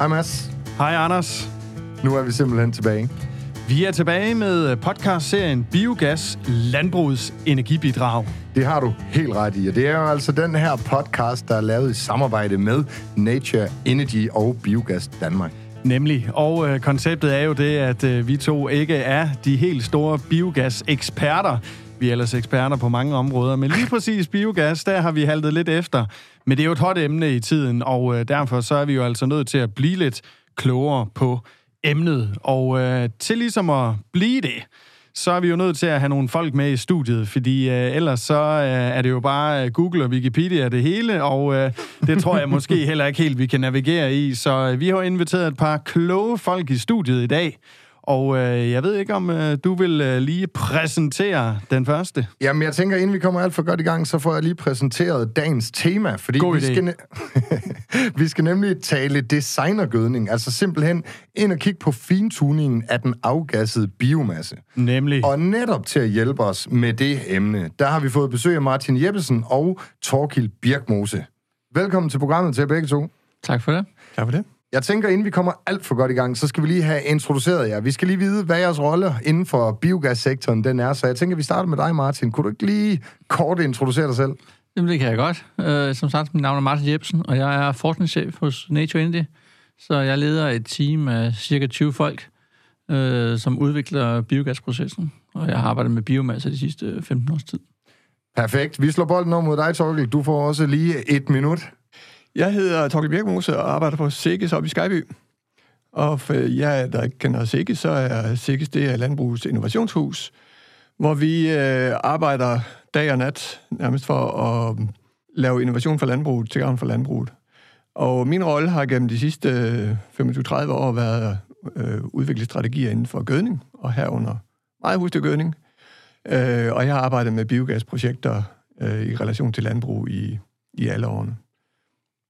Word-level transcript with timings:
Hej 0.00 0.08
Mads. 0.08 0.50
Hej 0.78 0.94
Anders. 0.94 1.48
Nu 2.04 2.16
er 2.16 2.22
vi 2.22 2.32
simpelthen 2.32 2.72
tilbage. 2.72 3.08
Vi 3.68 3.84
er 3.84 3.90
tilbage 3.92 4.34
med 4.34 4.76
podcastserien 4.76 5.66
Biogas 5.72 6.38
Landbrugets 6.46 7.34
Energibidrag. 7.46 8.26
Det 8.54 8.66
har 8.66 8.80
du 8.80 8.94
helt 9.10 9.32
ret 9.32 9.56
i, 9.56 9.68
og 9.68 9.74
det 9.74 9.88
er 9.88 9.98
jo 9.98 10.06
altså 10.06 10.32
den 10.32 10.54
her 10.54 10.76
podcast, 10.76 11.48
der 11.48 11.54
er 11.54 11.60
lavet 11.60 11.90
i 11.90 11.94
samarbejde 11.94 12.58
med 12.58 12.84
Nature 13.16 13.68
Energy 13.84 14.28
og 14.30 14.56
Biogas 14.62 15.08
Danmark. 15.08 15.52
Nemlig, 15.84 16.28
og 16.34 16.68
øh, 16.68 16.80
konceptet 16.80 17.34
er 17.34 17.42
jo 17.42 17.52
det, 17.52 17.76
at 17.76 18.04
øh, 18.04 18.28
vi 18.28 18.36
to 18.36 18.68
ikke 18.68 18.96
er 18.96 19.28
de 19.44 19.56
helt 19.56 19.84
store 19.84 20.18
biogas-eksperter. 20.18 21.58
Vi 21.98 22.08
er 22.08 22.12
ellers 22.12 22.34
eksperter 22.34 22.76
på 22.76 22.88
mange 22.88 23.16
områder, 23.16 23.56
men 23.56 23.70
lige 23.70 23.86
præcis 23.86 24.28
biogas, 24.28 24.84
der 24.84 25.00
har 25.00 25.12
vi 25.12 25.24
haltet 25.24 25.54
lidt 25.54 25.68
efter. 25.68 26.06
Men 26.46 26.58
det 26.58 26.62
er 26.62 26.66
jo 26.66 26.72
et 26.72 26.78
hot 26.78 26.98
emne 26.98 27.34
i 27.34 27.40
tiden, 27.40 27.82
og 27.82 28.18
øh, 28.18 28.24
derfor 28.28 28.60
så 28.60 28.74
er 28.74 28.84
vi 28.84 28.94
jo 28.94 29.04
altså 29.04 29.26
nødt 29.26 29.48
til 29.48 29.58
at 29.58 29.74
blive 29.74 29.96
lidt 29.96 30.20
klogere 30.56 31.06
på 31.14 31.40
emnet. 31.84 32.36
Og 32.40 32.80
øh, 32.80 33.08
til 33.18 33.38
ligesom 33.38 33.70
at 33.70 33.94
blive 34.12 34.40
det, 34.40 34.66
så 35.14 35.30
er 35.30 35.40
vi 35.40 35.48
jo 35.48 35.56
nødt 35.56 35.78
til 35.78 35.86
at 35.86 36.00
have 36.00 36.08
nogle 36.08 36.28
folk 36.28 36.54
med 36.54 36.72
i 36.72 36.76
studiet, 36.76 37.28
fordi 37.28 37.70
øh, 37.70 37.96
ellers 37.96 38.20
så 38.20 38.34
øh, 38.34 38.98
er 38.98 39.02
det 39.02 39.10
jo 39.10 39.20
bare 39.20 39.64
øh, 39.64 39.72
Google 39.72 40.04
og 40.04 40.10
Wikipedia 40.10 40.68
det 40.68 40.82
hele, 40.82 41.24
og 41.24 41.54
øh, 41.54 41.72
det 42.06 42.22
tror 42.22 42.38
jeg 42.38 42.48
måske 42.48 42.86
heller 42.86 43.06
ikke 43.06 43.22
helt, 43.22 43.38
vi 43.38 43.46
kan 43.46 43.60
navigere 43.60 44.14
i. 44.14 44.34
Så 44.34 44.70
øh, 44.72 44.80
vi 44.80 44.88
har 44.88 45.02
inviteret 45.02 45.48
et 45.48 45.56
par 45.56 45.76
kloge 45.76 46.38
folk 46.38 46.70
i 46.70 46.78
studiet 46.78 47.22
i 47.22 47.26
dag, 47.26 47.58
og 48.10 48.36
øh, 48.36 48.70
jeg 48.70 48.82
ved 48.82 48.94
ikke, 48.94 49.14
om 49.14 49.30
øh, 49.30 49.58
du 49.64 49.74
vil 49.74 50.00
øh, 50.00 50.18
lige 50.18 50.46
præsentere 50.46 51.58
den 51.70 51.86
første. 51.86 52.26
Jamen, 52.40 52.62
jeg 52.62 52.74
tænker, 52.74 52.96
inden 52.96 53.12
vi 53.12 53.18
kommer 53.18 53.40
alt 53.40 53.54
for 53.54 53.62
godt 53.62 53.80
i 53.80 53.82
gang, 53.82 54.06
så 54.06 54.18
får 54.18 54.34
jeg 54.34 54.42
lige 54.42 54.54
præsenteret 54.54 55.36
dagens 55.36 55.70
tema, 55.70 56.14
fordi 56.14 56.38
God 56.38 56.56
vi 56.56 56.60
idé. 56.60 56.72
skal, 56.72 56.88
ne- 56.88 58.12
vi 58.20 58.28
skal 58.28 58.44
nemlig 58.44 58.82
tale 58.82 59.20
designergødning, 59.20 60.30
altså 60.30 60.50
simpelthen 60.50 61.04
ind 61.34 61.52
og 61.52 61.58
kigge 61.58 61.78
på 61.78 61.92
fintuningen 61.92 62.84
af 62.88 63.00
den 63.00 63.14
afgassede 63.22 63.88
biomasse. 63.88 64.56
Nemlig. 64.74 65.24
Og 65.24 65.38
netop 65.38 65.86
til 65.86 66.00
at 66.00 66.08
hjælpe 66.08 66.42
os 66.42 66.68
med 66.70 66.92
det 66.92 67.20
emne, 67.26 67.70
der 67.78 67.86
har 67.86 68.00
vi 68.00 68.08
fået 68.08 68.30
besøg 68.30 68.54
af 68.54 68.62
Martin 68.62 69.02
Jeppesen 69.02 69.44
og 69.46 69.80
Torkild 70.02 70.48
Birkmose. 70.62 71.24
Velkommen 71.74 72.10
til 72.10 72.18
programmet 72.18 72.54
til 72.54 72.62
jer 72.62 72.68
begge 72.68 72.88
to. 72.88 73.08
Tak 73.42 73.62
for 73.62 73.72
det. 73.72 73.84
Tak 74.16 74.26
for 74.26 74.30
det. 74.30 74.44
Jeg 74.72 74.82
tænker, 74.82 75.08
inden 75.08 75.24
vi 75.24 75.30
kommer 75.30 75.52
alt 75.66 75.86
for 75.86 75.94
godt 75.94 76.10
i 76.10 76.14
gang, 76.14 76.36
så 76.36 76.46
skal 76.46 76.62
vi 76.62 76.68
lige 76.68 76.82
have 76.82 77.02
introduceret 77.02 77.68
jer. 77.68 77.80
Vi 77.80 77.90
skal 77.90 78.08
lige 78.08 78.18
vide, 78.18 78.44
hvad 78.44 78.58
jeres 78.58 78.80
rolle 78.80 79.14
inden 79.24 79.46
for 79.46 79.72
biogassektoren 79.72 80.64
den 80.64 80.80
er. 80.80 80.92
Så 80.92 81.06
jeg 81.06 81.16
tænker, 81.16 81.36
vi 81.36 81.42
starter 81.42 81.68
med 81.68 81.78
dig, 81.78 81.94
Martin. 81.94 82.32
Kunne 82.32 82.44
du 82.44 82.48
ikke 82.48 82.66
lige 82.66 83.02
kort 83.28 83.60
introducere 83.60 84.06
dig 84.06 84.16
selv? 84.16 84.32
Jamen, 84.76 84.90
det 84.90 84.98
kan 84.98 85.08
jeg 85.08 85.16
godt. 85.16 85.44
Uh, 85.58 85.96
som 85.96 86.10
sagt, 86.10 86.34
mit 86.34 86.42
navn 86.42 86.56
er 86.56 86.60
Martin 86.60 86.88
Jebsen, 86.88 87.22
og 87.28 87.36
jeg 87.36 87.68
er 87.68 87.72
forskningschef 87.72 88.36
hos 88.40 88.66
Nature 88.70 89.02
Indie. 89.02 89.26
Så 89.78 89.94
jeg 89.94 90.18
leder 90.18 90.48
et 90.48 90.66
team 90.66 91.08
af 91.08 91.34
cirka 91.34 91.66
20 91.66 91.92
folk, 91.92 92.28
uh, 92.92 92.96
som 93.38 93.58
udvikler 93.58 94.20
biogasprocessen. 94.20 95.12
Og 95.34 95.48
jeg 95.48 95.58
har 95.58 95.68
arbejdet 95.68 95.92
med 95.92 96.02
biomasse 96.02 96.50
de 96.50 96.58
sidste 96.58 97.02
15 97.02 97.34
års 97.34 97.44
tid. 97.44 97.58
Perfekt. 98.36 98.82
Vi 98.82 98.90
slår 98.90 99.04
bolden 99.04 99.32
over 99.32 99.42
mod 99.42 99.56
dig, 99.56 99.74
Torkel. 99.74 100.06
Du 100.06 100.22
får 100.22 100.48
også 100.48 100.66
lige 100.66 101.10
et 101.10 101.28
minut. 101.28 101.70
Jeg 102.34 102.52
hedder 102.52 102.88
Torkel 102.88 103.10
Birkmose 103.10 103.58
og 103.58 103.74
arbejder 103.74 103.96
på 103.96 104.10
Sikkes 104.10 104.52
op 104.52 104.64
i 104.64 104.68
Skyby. 104.68 105.08
Og 105.92 106.20
for 106.20 106.34
jer, 106.34 106.86
der 106.86 107.02
ikke 107.02 107.18
kender 107.18 107.44
Sikkes, 107.44 107.78
så 107.78 107.90
er 107.90 108.34
Sikkes 108.34 108.68
det 108.68 108.90
er 108.90 108.96
Landbrugets 108.96 109.44
Innovationshus, 109.44 110.32
hvor 110.98 111.14
vi 111.14 111.50
øh, 111.50 111.92
arbejder 112.04 112.60
dag 112.94 113.12
og 113.12 113.18
nat 113.18 113.60
nærmest 113.70 114.06
for 114.06 114.42
at 114.42 114.76
lave 115.36 115.62
innovation 115.62 115.98
for 115.98 116.06
landbruget 116.06 116.50
til 116.50 116.60
gavn 116.60 116.78
for 116.78 116.86
landbruget. 116.86 117.32
Og 117.94 118.28
min 118.28 118.44
rolle 118.44 118.70
har 118.70 118.86
gennem 118.86 119.08
de 119.08 119.18
sidste 119.18 119.48
øh, 120.18 120.26
25-30 120.28 120.70
år 120.70 120.92
været 120.92 121.38
at 121.76 121.82
øh, 121.84 122.04
udvikle 122.04 122.44
strategier 122.44 122.90
inden 122.90 123.06
for 123.06 123.22
gødning, 123.24 123.64
og 123.74 123.92
herunder 123.92 124.36
meget 124.82 124.98
husdyrgødning. 124.98 125.54
Øh, 126.28 126.72
og 126.72 126.86
jeg 126.86 126.94
har 126.94 127.00
arbejdet 127.00 127.32
med 127.32 127.44
biogasprojekter 127.44 128.42
øh, 128.80 129.06
i 129.06 129.16
relation 129.16 129.52
til 129.52 129.62
landbrug 129.62 130.08
i, 130.08 130.38
i 130.74 130.88
alle 130.88 131.06
årene. 131.06 131.36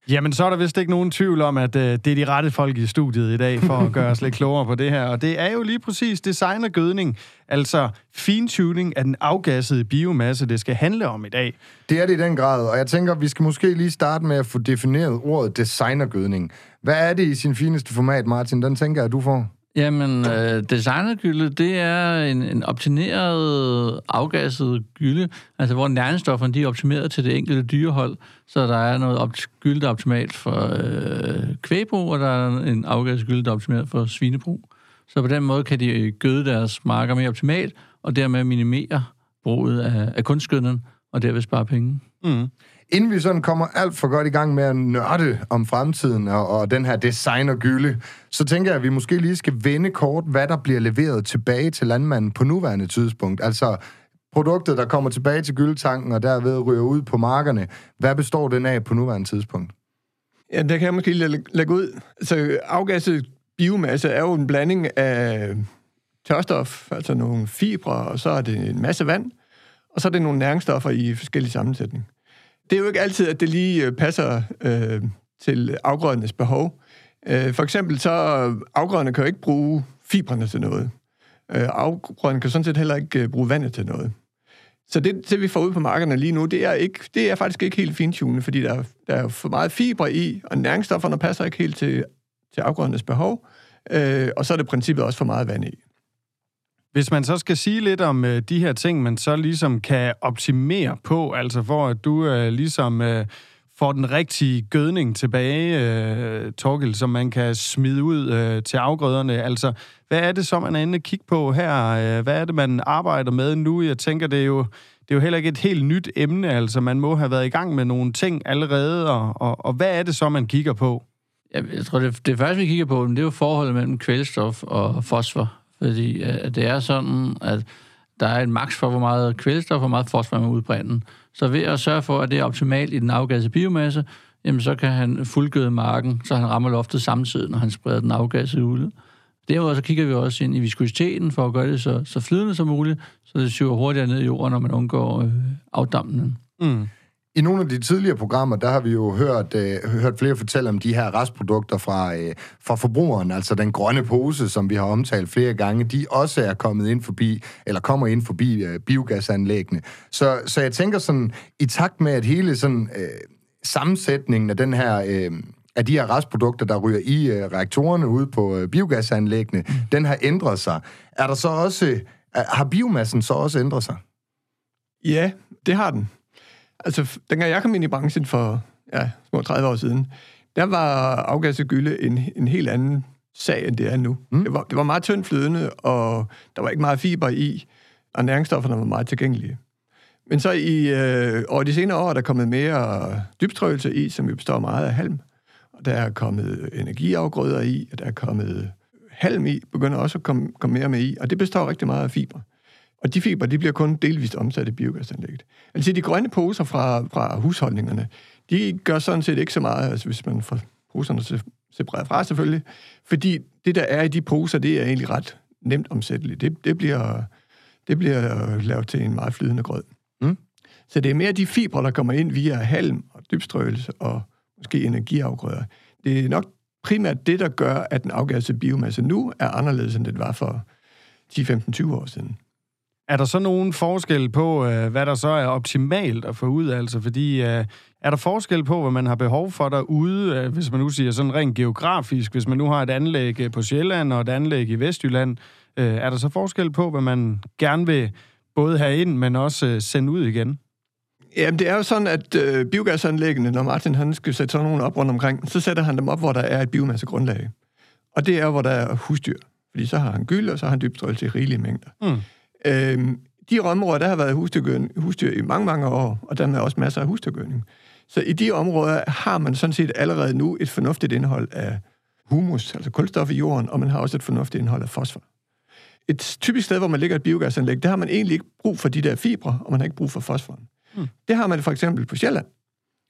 Jamen, 0.09 0.33
så 0.33 0.45
er 0.45 0.49
der 0.49 0.57
vist 0.57 0.77
ikke 0.77 0.91
nogen 0.91 1.11
tvivl 1.11 1.41
om, 1.41 1.57
at 1.57 1.75
øh, 1.75 1.81
det 1.81 2.07
er 2.07 2.15
de 2.15 2.25
rette 2.25 2.51
folk 2.51 2.77
i 2.77 2.87
studiet 2.87 3.33
i 3.33 3.37
dag, 3.37 3.59
for 3.59 3.77
at 3.77 3.91
gøre 3.97 4.11
os 4.11 4.21
lidt 4.21 4.35
klogere 4.35 4.65
på 4.65 4.75
det 4.75 4.89
her. 4.89 5.03
Og 5.03 5.21
det 5.21 5.39
er 5.39 5.51
jo 5.51 5.63
lige 5.63 5.79
præcis 5.79 6.21
design 6.21 6.63
og 6.63 6.69
gødning, 6.69 7.17
altså 7.47 7.89
fintuning 8.13 8.97
af 8.97 9.03
den 9.03 9.15
afgassede 9.21 9.83
biomasse, 9.83 10.45
det 10.45 10.59
skal 10.59 10.75
handle 10.75 11.07
om 11.07 11.25
i 11.25 11.29
dag. 11.29 11.57
Det 11.89 12.01
er 12.01 12.05
det 12.05 12.13
i 12.13 12.23
den 12.23 12.35
grad, 12.35 12.67
og 12.67 12.77
jeg 12.77 12.87
tænker, 12.87 13.15
vi 13.15 13.27
skal 13.27 13.43
måske 13.43 13.73
lige 13.73 13.91
starte 13.91 14.25
med 14.25 14.35
at 14.35 14.45
få 14.45 14.59
defineret 14.59 15.19
ordet 15.23 15.57
designergødning. 15.57 16.51
Hvad 16.83 17.09
er 17.09 17.13
det 17.13 17.23
i 17.23 17.35
sin 17.35 17.55
fineste 17.55 17.93
format, 17.93 18.27
Martin? 18.27 18.61
Den 18.61 18.75
tænker 18.75 19.01
jeg, 19.01 19.11
du 19.11 19.21
får. 19.21 19.60
Jamen, 19.75 20.25
øh, 20.25 20.63
designergylde, 20.69 21.49
det 21.49 21.79
er 21.79 22.23
en, 22.23 22.41
en 22.41 22.63
optimeret, 22.63 23.99
afgasset 24.09 24.83
gylde, 24.93 25.29
altså 25.59 25.75
hvor 25.75 25.87
næringsstofferne 25.87 26.53
de 26.53 26.63
er 26.63 26.67
optimeret 26.67 27.11
til 27.11 27.23
det 27.23 27.37
enkelte 27.37 27.63
dyrehold, 27.63 28.17
så 28.47 28.67
der 28.67 28.77
er 28.77 28.97
noget 28.97 29.19
opt- 29.19 29.45
gylde, 29.59 29.81
der 29.81 29.87
er 29.87 29.91
optimalt 29.91 30.33
for 30.33 30.69
øh, 30.73 31.55
kvægbrug, 31.61 32.11
og 32.11 32.19
der 32.19 32.27
er 32.27 32.59
en 32.59 32.85
afgasset 32.85 33.27
gylde, 33.27 33.43
der 33.43 33.51
er 33.51 33.55
optimeret 33.55 33.89
for 33.89 34.05
svinebrug. 34.05 34.69
Så 35.07 35.21
på 35.21 35.27
den 35.27 35.43
måde 35.43 35.63
kan 35.63 35.79
de 35.79 35.87
øh, 35.87 36.13
gøde 36.19 36.45
deres 36.45 36.85
marker 36.85 37.15
mere 37.15 37.29
optimalt, 37.29 37.73
og 38.03 38.15
dermed 38.15 38.43
minimere 38.43 39.03
bruget 39.43 39.79
af, 39.79 40.13
af 40.15 40.23
kunstgødning, 40.23 40.85
og 41.13 41.21
derved 41.21 41.41
spare 41.41 41.65
penge. 41.65 41.99
Mm. 42.23 42.47
Inden 42.89 43.11
vi 43.11 43.19
sådan 43.19 43.41
kommer 43.41 43.67
alt 43.67 43.95
for 43.95 44.07
godt 44.07 44.27
i 44.27 44.29
gang 44.29 44.53
med 44.55 44.63
at 44.63 44.75
nørde 44.75 45.39
om 45.49 45.65
fremtiden 45.65 46.27
og, 46.27 46.47
og 46.47 46.71
den 46.71 46.85
her 46.85 46.95
designergylde, 46.95 48.01
så 48.31 48.45
tænker 48.45 48.71
jeg, 48.71 48.75
at 48.75 48.83
vi 48.83 48.89
måske 48.89 49.17
lige 49.17 49.35
skal 49.35 49.53
vende 49.63 49.89
kort, 49.89 50.23
hvad 50.27 50.47
der 50.47 50.57
bliver 50.57 50.79
leveret 50.79 51.25
tilbage 51.25 51.71
til 51.71 51.87
landmanden 51.87 52.31
på 52.31 52.43
nuværende 52.43 52.87
tidspunkt. 52.87 53.43
Altså 53.43 53.77
produktet, 54.33 54.77
der 54.77 54.85
kommer 54.85 55.09
tilbage 55.09 55.41
til 55.41 55.55
gyldetanken 55.55 56.11
og 56.11 56.23
derved 56.23 56.59
ryger 56.59 56.81
ud 56.81 57.01
på 57.01 57.17
markerne. 57.17 57.67
Hvad 57.99 58.15
består 58.15 58.47
den 58.47 58.65
af 58.65 58.83
på 58.83 58.93
nuværende 58.93 59.27
tidspunkt? 59.29 59.71
Ja, 60.53 60.63
der 60.63 60.77
kan 60.77 60.85
jeg 60.85 60.93
måske 60.93 61.13
læ- 61.13 61.37
lægge 61.53 61.73
ud. 61.73 61.99
Så 62.21 62.59
afgasset 62.63 63.25
biomasse 63.57 64.09
er 64.09 64.21
jo 64.21 64.33
en 64.33 64.47
blanding 64.47 64.97
af 64.97 65.55
tørstof, 66.27 66.91
altså 66.91 67.13
nogle 67.13 67.47
fibre, 67.47 67.91
og 67.91 68.19
så 68.19 68.29
er 68.29 68.41
det 68.41 68.69
en 68.69 68.81
masse 68.81 69.07
vand, 69.07 69.31
og 69.95 70.01
så 70.01 70.07
er 70.07 70.11
det 70.11 70.21
nogle 70.21 70.39
næringsstoffer 70.39 70.89
i 70.89 71.15
forskellige 71.15 71.51
sammensætning. 71.51 72.07
Det 72.69 72.75
er 72.75 72.79
jo 72.79 72.87
ikke 72.87 73.01
altid, 73.01 73.27
at 73.27 73.39
det 73.39 73.49
lige 73.49 73.85
øh, 73.85 73.91
passer 73.91 74.41
øh, 74.61 75.01
til 75.41 75.77
afgrødernes 75.83 76.33
behov. 76.33 76.81
Øh, 77.27 77.53
for 77.53 77.63
eksempel 77.63 77.99
så 77.99 78.11
afgrøderne 78.75 79.13
kan 79.13 79.23
jo 79.23 79.27
ikke 79.27 79.41
bruge 79.41 79.85
fibrene 80.03 80.47
til 80.47 80.61
noget. 80.61 80.89
Øh, 81.51 81.69
afgrøderne 81.71 82.41
kan 82.41 82.49
sådan 82.49 82.63
set 82.63 82.77
heller 82.77 82.95
ikke 82.95 83.19
øh, 83.19 83.29
bruge 83.29 83.49
vandet 83.49 83.73
til 83.73 83.85
noget. 83.85 84.11
Så 84.87 84.99
det, 84.99 85.29
det, 85.29 85.41
vi 85.41 85.47
får 85.47 85.59
ud 85.59 85.71
på 85.71 85.79
markederne 85.79 86.17
lige 86.17 86.31
nu, 86.31 86.45
det 86.45 86.65
er, 86.65 86.73
ikke, 86.73 86.99
det 87.13 87.31
er 87.31 87.35
faktisk 87.35 87.63
ikke 87.63 87.77
helt 87.77 87.95
fintunet, 87.95 88.43
fordi 88.43 88.61
der, 88.61 88.83
der 89.07 89.15
er 89.15 89.27
for 89.27 89.49
meget 89.49 89.71
fibre 89.71 90.13
i, 90.13 90.41
og 90.43 90.57
næringsstofferne 90.57 91.17
passer 91.17 91.45
ikke 91.45 91.57
helt 91.57 91.77
til, 91.77 92.05
til 92.53 92.61
afgrødernes 92.61 93.03
behov. 93.03 93.47
Øh, 93.91 94.29
og 94.37 94.45
så 94.45 94.53
er 94.53 94.57
det 94.57 94.67
princippet 94.67 95.05
også 95.05 95.17
for 95.17 95.25
meget 95.25 95.47
vand 95.47 95.65
i. 95.65 95.79
Hvis 96.91 97.11
man 97.11 97.23
så 97.23 97.37
skal 97.37 97.57
sige 97.57 97.81
lidt 97.81 98.01
om 98.01 98.25
øh, 98.25 98.41
de 98.41 98.59
her 98.59 98.73
ting, 98.73 99.03
man 99.03 99.17
så 99.17 99.35
ligesom 99.35 99.81
kan 99.81 100.13
optimere 100.21 100.97
på, 101.03 101.31
altså 101.31 101.63
for 101.63 101.87
at 101.87 102.05
du 102.05 102.25
øh, 102.25 102.53
ligesom 102.53 103.01
øh, 103.01 103.25
får 103.79 103.91
den 103.91 104.11
rigtige 104.11 104.61
gødning 104.61 105.15
tilbage, 105.15 105.79
øh, 105.79 106.51
Torgild, 106.53 106.93
som 106.93 107.09
man 107.09 107.31
kan 107.31 107.55
smide 107.55 108.03
ud 108.03 108.29
øh, 108.29 108.63
til 108.63 108.77
afgrøderne. 108.77 109.43
Altså, 109.43 109.73
hvad 110.07 110.19
er 110.19 110.31
det 110.31 110.47
så, 110.47 110.59
man 110.59 110.75
er 110.75 110.79
inde 110.79 110.95
og 110.95 111.01
kigge 111.01 111.25
på 111.27 111.51
her? 111.51 111.87
Øh, 111.87 112.23
hvad 112.23 112.41
er 112.41 112.45
det, 112.45 112.55
man 112.55 112.81
arbejder 112.85 113.31
med 113.31 113.55
nu? 113.55 113.81
Jeg 113.81 113.97
tænker, 113.97 114.27
det 114.27 114.41
er 114.41 114.45
jo, 114.45 114.65
det 115.01 115.11
er 115.11 115.15
jo 115.15 115.19
heller 115.19 115.37
ikke 115.37 115.49
et 115.49 115.57
helt 115.57 115.85
nyt 115.85 116.11
emne, 116.15 116.49
altså 116.49 116.81
man 116.81 116.99
må 116.99 117.15
have 117.15 117.31
været 117.31 117.45
i 117.45 117.49
gang 117.49 117.75
med 117.75 117.85
nogle 117.85 118.13
ting 118.13 118.41
allerede, 118.45 119.11
og, 119.11 119.41
og, 119.41 119.65
og 119.65 119.73
hvad 119.73 119.99
er 119.99 120.03
det 120.03 120.15
så, 120.15 120.29
man 120.29 120.47
kigger 120.47 120.73
på? 120.73 121.03
Jeg, 121.53 121.63
jeg 121.73 121.85
tror, 121.85 121.99
det, 121.99 122.25
det 122.25 122.37
første, 122.37 122.55
vi 122.55 122.65
kigger 122.65 122.85
på, 122.85 123.07
det 123.07 123.19
er 123.19 123.23
jo 123.23 123.29
forholdet 123.29 123.73
mellem 123.73 123.97
kvælstof 123.97 124.63
og 124.63 125.03
fosfor. 125.03 125.60
Fordi 125.81 126.23
øh, 126.23 126.55
det 126.55 126.67
er 126.67 126.79
sådan, 126.79 127.37
at 127.41 127.65
der 128.19 128.27
er 128.27 128.43
en 128.43 128.51
maks 128.51 128.75
for, 128.75 128.89
hvor 128.89 128.99
meget 128.99 129.37
kvælstof 129.37 129.75
og 129.75 129.79
hvor 129.79 129.87
meget 129.87 130.09
fosfor 130.09 130.39
man 130.39 130.49
udbrænder. 130.49 130.99
Så 131.33 131.47
ved 131.47 131.61
at 131.61 131.79
sørge 131.79 132.01
for, 132.01 132.21
at 132.21 132.31
det 132.31 132.39
er 132.39 132.43
optimalt 132.43 132.93
i 132.93 132.99
den 132.99 133.09
afgassede 133.09 133.51
biomasse, 133.51 134.05
jamen 134.45 134.61
så 134.61 134.75
kan 134.75 134.91
han 134.91 135.25
fuldgøde 135.25 135.71
marken, 135.71 136.21
så 136.25 136.35
han 136.35 136.49
rammer 136.49 136.69
loftet 136.69 137.01
samtidig, 137.01 137.49
når 137.49 137.57
han 137.57 137.71
spreder 137.71 137.99
den 137.99 138.11
afgassede 138.11 138.63
ud. 138.63 138.91
Derudover 139.49 139.73
så 139.73 139.81
kigger 139.81 140.05
vi 140.05 140.13
også 140.13 140.43
ind 140.43 140.55
i 140.55 140.59
viskositeten 140.59 141.31
for 141.31 141.45
at 141.45 141.53
gøre 141.53 141.71
det 141.71 141.81
så, 141.81 142.01
så 142.05 142.19
flydende 142.19 142.55
som 142.55 142.67
muligt, 142.67 142.99
så 143.25 143.39
det 143.39 143.51
syver 143.51 143.75
hurtigere 143.75 144.07
ned 144.07 144.19
i 144.19 144.25
jorden, 144.25 144.51
når 144.51 144.59
man 144.59 144.71
undgår 144.71 145.21
øh, 145.21 145.31
afdampningen. 145.73 146.37
Mm. 146.61 146.87
I 147.35 147.41
nogle 147.41 147.61
af 147.61 147.69
de 147.69 147.79
tidligere 147.79 148.17
programmer, 148.17 148.55
der 148.55 148.69
har 148.69 148.79
vi 148.79 148.89
jo 148.91 149.11
hørt, 149.11 149.55
øh, 149.55 149.89
hørt 149.89 150.19
flere 150.19 150.35
fortælle 150.35 150.69
om 150.69 150.79
de 150.79 150.95
her 150.95 151.15
restprodukter 151.15 151.77
fra, 151.77 152.15
øh, 152.15 152.35
fra 152.61 152.75
forbrugeren, 152.75 153.31
altså 153.31 153.55
den 153.55 153.71
grønne 153.71 154.03
pose, 154.03 154.49
som 154.49 154.69
vi 154.69 154.75
har 154.75 154.83
omtalt 154.83 155.29
flere 155.29 155.53
gange, 155.53 155.83
de 155.83 156.05
også 156.09 156.41
er 156.41 156.53
kommet 156.53 156.89
ind 156.89 157.01
forbi, 157.01 157.43
eller 157.65 157.81
kommer 157.81 158.07
ind 158.07 158.21
forbi 158.21 158.63
øh, 158.63 158.79
biogasanlæggene. 158.79 159.81
Så, 160.11 160.41
så 160.45 160.61
jeg 160.61 160.71
tænker 160.71 160.99
sådan, 160.99 161.31
i 161.59 161.65
takt 161.65 162.01
med, 162.01 162.11
at 162.11 162.25
hele 162.25 162.55
sådan, 162.55 162.89
øh, 162.95 163.07
sammensætningen 163.63 164.49
af 164.49 164.57
den 164.57 164.73
her 164.73 165.03
øh, 165.07 165.31
af 165.75 165.85
de 165.85 165.91
her 165.91 166.15
restprodukter, 166.15 166.65
der 166.65 166.77
ryger 166.77 166.99
i 167.03 167.31
øh, 167.31 167.45
reaktorerne 167.45 168.07
ude 168.07 168.27
på 168.27 168.57
øh, 168.57 168.67
biogasanlæggene, 168.67 169.63
mm. 169.67 169.73
den 169.91 170.05
har 170.05 170.17
ændret 170.21 170.59
sig. 170.59 170.81
Er 171.11 171.27
der 171.27 171.35
så 171.35 171.47
også, 171.47 171.85
øh, 171.85 171.99
har 172.35 172.65
biomassen 172.65 173.21
så 173.21 173.33
også 173.33 173.59
ændret 173.59 173.83
sig? 173.83 173.95
Ja, 175.05 175.31
det 175.65 175.75
har 175.75 175.91
den. 175.91 176.09
Altså, 176.85 177.19
dengang 177.29 177.51
jeg 177.51 177.61
kom 177.61 177.75
ind 177.75 177.83
i 177.83 177.87
branchen 177.87 178.25
for 178.25 178.63
ja, 178.93 179.09
små 179.29 179.41
30 179.41 179.67
år 179.67 179.75
siden, 179.75 180.07
der 180.55 180.63
var 180.63 181.15
afgasset 181.15 181.67
gylde 181.67 182.03
en, 182.03 182.19
en 182.35 182.47
helt 182.47 182.69
anden 182.69 183.05
sag, 183.35 183.67
end 183.67 183.77
det 183.77 183.93
er 183.93 183.97
nu. 183.97 184.17
Mm. 184.31 184.43
Det, 184.43 184.53
var, 184.53 184.63
det 184.63 184.77
var 184.77 184.83
meget 184.83 185.03
tyndt 185.03 185.27
flydende, 185.27 185.69
og 185.69 186.25
der 186.55 186.61
var 186.61 186.69
ikke 186.69 186.81
meget 186.81 186.99
fiber 186.99 187.29
i, 187.29 187.65
og 188.13 188.25
næringsstofferne 188.25 188.77
var 188.77 188.83
meget 188.83 189.07
tilgængelige. 189.07 189.57
Men 190.29 190.39
så 190.39 190.51
i 190.51 190.87
øh, 190.87 191.43
over 191.49 191.63
de 191.63 191.73
senere 191.73 191.97
år 191.97 192.09
er 192.09 192.13
der 192.13 192.21
kommet 192.21 192.47
mere 192.47 193.21
dybstrøgelse 193.41 193.95
i, 193.95 194.09
som 194.09 194.29
jo 194.29 194.35
består 194.35 194.59
meget 194.59 194.85
af 194.85 194.93
halm. 194.93 195.19
Og 195.73 195.85
der 195.85 195.93
er 195.93 196.09
kommet 196.09 196.69
energiafgrøder 196.73 197.61
i, 197.61 197.89
og 197.91 197.99
der 197.99 198.05
er 198.05 198.11
kommet 198.11 198.71
halm 199.09 199.45
i, 199.45 199.59
begynder 199.71 199.97
også 199.97 200.17
at 200.17 200.23
komme, 200.23 200.49
komme 200.59 200.79
mere 200.79 200.89
med 200.89 200.99
i, 200.99 201.17
og 201.21 201.29
det 201.29 201.37
består 201.37 201.69
rigtig 201.69 201.87
meget 201.87 202.03
af 202.03 202.11
fiber. 202.11 202.39
Og 203.03 203.13
de 203.13 203.21
fiber, 203.21 203.45
de 203.45 203.57
bliver 203.57 203.71
kun 203.71 203.95
delvist 203.95 204.35
omsat 204.35 204.67
i 204.67 204.71
biogasanlægget. 204.71 205.45
Altså 205.73 205.91
de 205.91 206.01
grønne 206.01 206.29
poser 206.29 206.63
fra, 206.63 206.99
fra 206.99 207.39
husholdningerne, 207.39 208.07
de 208.49 208.79
gør 208.83 208.99
sådan 208.99 209.21
set 209.21 209.37
ikke 209.37 209.53
så 209.53 209.59
meget, 209.59 209.91
altså 209.91 210.05
hvis 210.05 210.25
man 210.25 210.41
får 210.41 210.59
poserne 210.93 211.23
se- 211.23 211.41
separeret 211.71 212.07
fra 212.07 212.23
selvfølgelig, 212.23 212.61
fordi 213.05 213.37
det, 213.65 213.75
der 213.75 213.81
er 213.81 214.03
i 214.03 214.07
de 214.07 214.21
poser, 214.21 214.59
det 214.59 214.81
er 214.81 214.85
egentlig 214.85 215.09
ret 215.09 215.37
nemt 215.61 215.87
omsætteligt. 215.89 216.41
Det, 216.41 216.65
det, 216.65 216.77
bliver, 216.77 217.23
det 217.87 217.97
bliver 217.97 218.57
lavet 218.61 218.87
til 218.87 219.01
en 219.03 219.15
meget 219.15 219.33
flydende 219.33 219.63
grød. 219.63 219.83
Mm. 220.21 220.37
Så 220.87 220.99
det 220.99 221.09
er 221.09 221.15
mere 221.15 221.31
de 221.31 221.45
fibre, 221.45 221.83
der 221.83 221.91
kommer 221.91 222.13
ind 222.13 222.31
via 222.31 222.55
halm 222.55 223.03
og 223.09 223.21
dybstrøgelse 223.31 223.91
og 223.99 224.21
måske 224.57 224.83
energiafgrøder. 224.83 225.63
Det 226.03 226.19
er 226.19 226.29
nok 226.29 226.45
primært 226.83 227.27
det, 227.27 227.39
der 227.39 227.49
gør, 227.49 227.85
at 227.91 228.03
den 228.03 228.11
afgassede 228.11 228.59
biomasse 228.59 229.01
nu 229.01 229.33
er 229.39 229.47
anderledes, 229.49 229.95
end 229.95 230.05
det 230.05 230.19
var 230.19 230.31
for 230.31 230.67
10-15-20 231.33 231.93
år 231.93 232.05
siden. 232.05 232.35
Er 233.11 233.17
der 233.17 233.25
så 233.25 233.39
nogen 233.39 233.73
forskel 233.73 234.29
på, 234.29 234.65
øh, 234.65 234.91
hvad 234.91 235.05
der 235.05 235.15
så 235.15 235.27
er 235.27 235.45
optimalt 235.45 236.25
at 236.25 236.35
få 236.35 236.45
ud? 236.45 236.69
Altså, 236.69 237.01
fordi 237.01 237.41
øh, 237.41 237.65
er 238.01 238.09
der 238.09 238.17
forskel 238.17 238.63
på, 238.63 238.81
hvad 238.81 238.91
man 238.91 239.05
har 239.05 239.15
behov 239.15 239.51
for 239.51 239.69
derude, 239.69 240.35
øh, 240.35 240.53
hvis 240.53 240.71
man 240.71 240.79
nu 240.79 240.89
siger 240.89 241.11
sådan 241.11 241.33
rent 241.33 241.55
geografisk, 241.55 242.31
hvis 242.31 242.47
man 242.47 242.57
nu 242.57 242.65
har 242.65 242.83
et 242.83 242.89
anlæg 242.89 243.51
på 243.51 243.61
Sjælland 243.61 244.13
og 244.13 244.21
et 244.21 244.29
anlæg 244.29 244.69
i 244.69 244.75
Vestjylland, 244.75 245.37
er 245.77 246.09
der 246.09 246.17
så 246.17 246.29
forskel 246.29 246.71
på, 246.71 246.89
hvad 246.89 247.01
man 247.01 247.39
gerne 247.59 247.85
vil 247.85 248.11
både 248.55 248.77
have 248.77 248.97
ind, 248.97 249.17
men 249.17 249.35
også 249.35 249.79
sende 249.79 250.11
ud 250.11 250.25
igen? 250.25 250.59
Jamen, 251.37 251.59
det 251.59 251.69
er 251.69 251.75
jo 251.75 251.83
sådan, 251.83 252.07
at 252.07 252.35
øh, 252.35 252.65
biogasanlæggene, 252.65 253.51
når 253.51 253.63
Martin 253.63 253.95
han 253.95 254.13
skal 254.13 254.33
sætte 254.33 254.51
sådan 254.51 254.67
nogle 254.67 254.83
op 254.83 254.97
rundt 254.97 255.11
omkring, 255.11 255.49
så 255.49 255.59
sætter 255.59 255.83
han 255.83 255.97
dem 255.97 256.07
op, 256.07 256.19
hvor 256.19 256.33
der 256.33 256.41
er 256.41 256.61
et 256.61 256.71
biomassegrundlag. 256.71 257.49
Og 258.15 258.25
det 258.25 258.39
er, 258.39 258.49
hvor 258.49 258.61
der 258.61 258.69
er 258.69 258.95
husdyr. 258.95 259.37
Fordi 259.71 259.85
så 259.85 259.97
har 259.97 260.11
han 260.11 260.25
gyld, 260.25 260.49
og 260.49 260.59
så 260.59 260.65
har 260.65 260.69
han 260.69 260.81
dybstrøgelse 260.81 261.25
i 261.25 261.29
rigelige 261.29 261.57
mængder. 261.57 261.89
Mm. 262.01 262.21
Øhm, 262.65 263.19
de 263.49 263.59
områder, 263.59 263.99
der 263.99 264.07
har 264.07 264.15
været 264.15 264.33
husdyr, 264.33 264.87
husdyr 264.97 265.31
i 265.31 265.41
mange, 265.41 265.65
mange 265.65 265.87
år, 265.87 266.19
og 266.21 266.37
der 266.37 266.47
er 266.47 266.59
også 266.59 266.79
masser 266.79 267.01
af 267.01 267.07
husdyrgødning. 267.07 267.63
Så 268.07 268.21
i 268.21 268.33
de 268.33 268.51
områder 268.51 269.03
har 269.07 269.37
man 269.37 269.55
sådan 269.55 269.73
set 269.73 269.91
allerede 269.95 270.33
nu 270.33 270.57
et 270.59 270.69
fornuftigt 270.69 271.13
indhold 271.13 271.47
af 271.51 271.79
humus, 272.25 272.75
altså 272.75 272.91
kulstof 272.91 273.31
i 273.31 273.33
jorden, 273.33 273.69
og 273.69 273.79
man 273.79 273.89
har 273.89 273.99
også 273.99 274.17
et 274.17 274.23
fornuftigt 274.23 274.61
indhold 274.61 274.81
af 274.81 274.89
fosfor. 274.89 275.23
Et 276.07 276.37
typisk 276.41 276.65
sted, 276.65 276.77
hvor 276.77 276.87
man 276.87 276.99
ligger 276.99 277.15
et 277.15 277.23
biogasanlæg, 277.23 277.83
der 277.83 277.89
har 277.89 277.95
man 277.95 278.09
egentlig 278.09 278.33
ikke 278.33 278.45
brug 278.59 278.79
for 278.79 278.89
de 278.89 279.01
der 279.01 279.15
fibre, 279.15 279.59
og 279.65 279.71
man 279.71 279.79
har 279.79 279.85
ikke 279.85 279.95
brug 279.95 280.11
for 280.11 280.19
fosforen. 280.19 280.67
Mm. 280.95 281.07
Det 281.27 281.35
har 281.35 281.47
man 281.47 281.63
for 281.63 281.71
eksempel 281.71 282.05
på 282.05 282.15
Sjælland, 282.15 282.45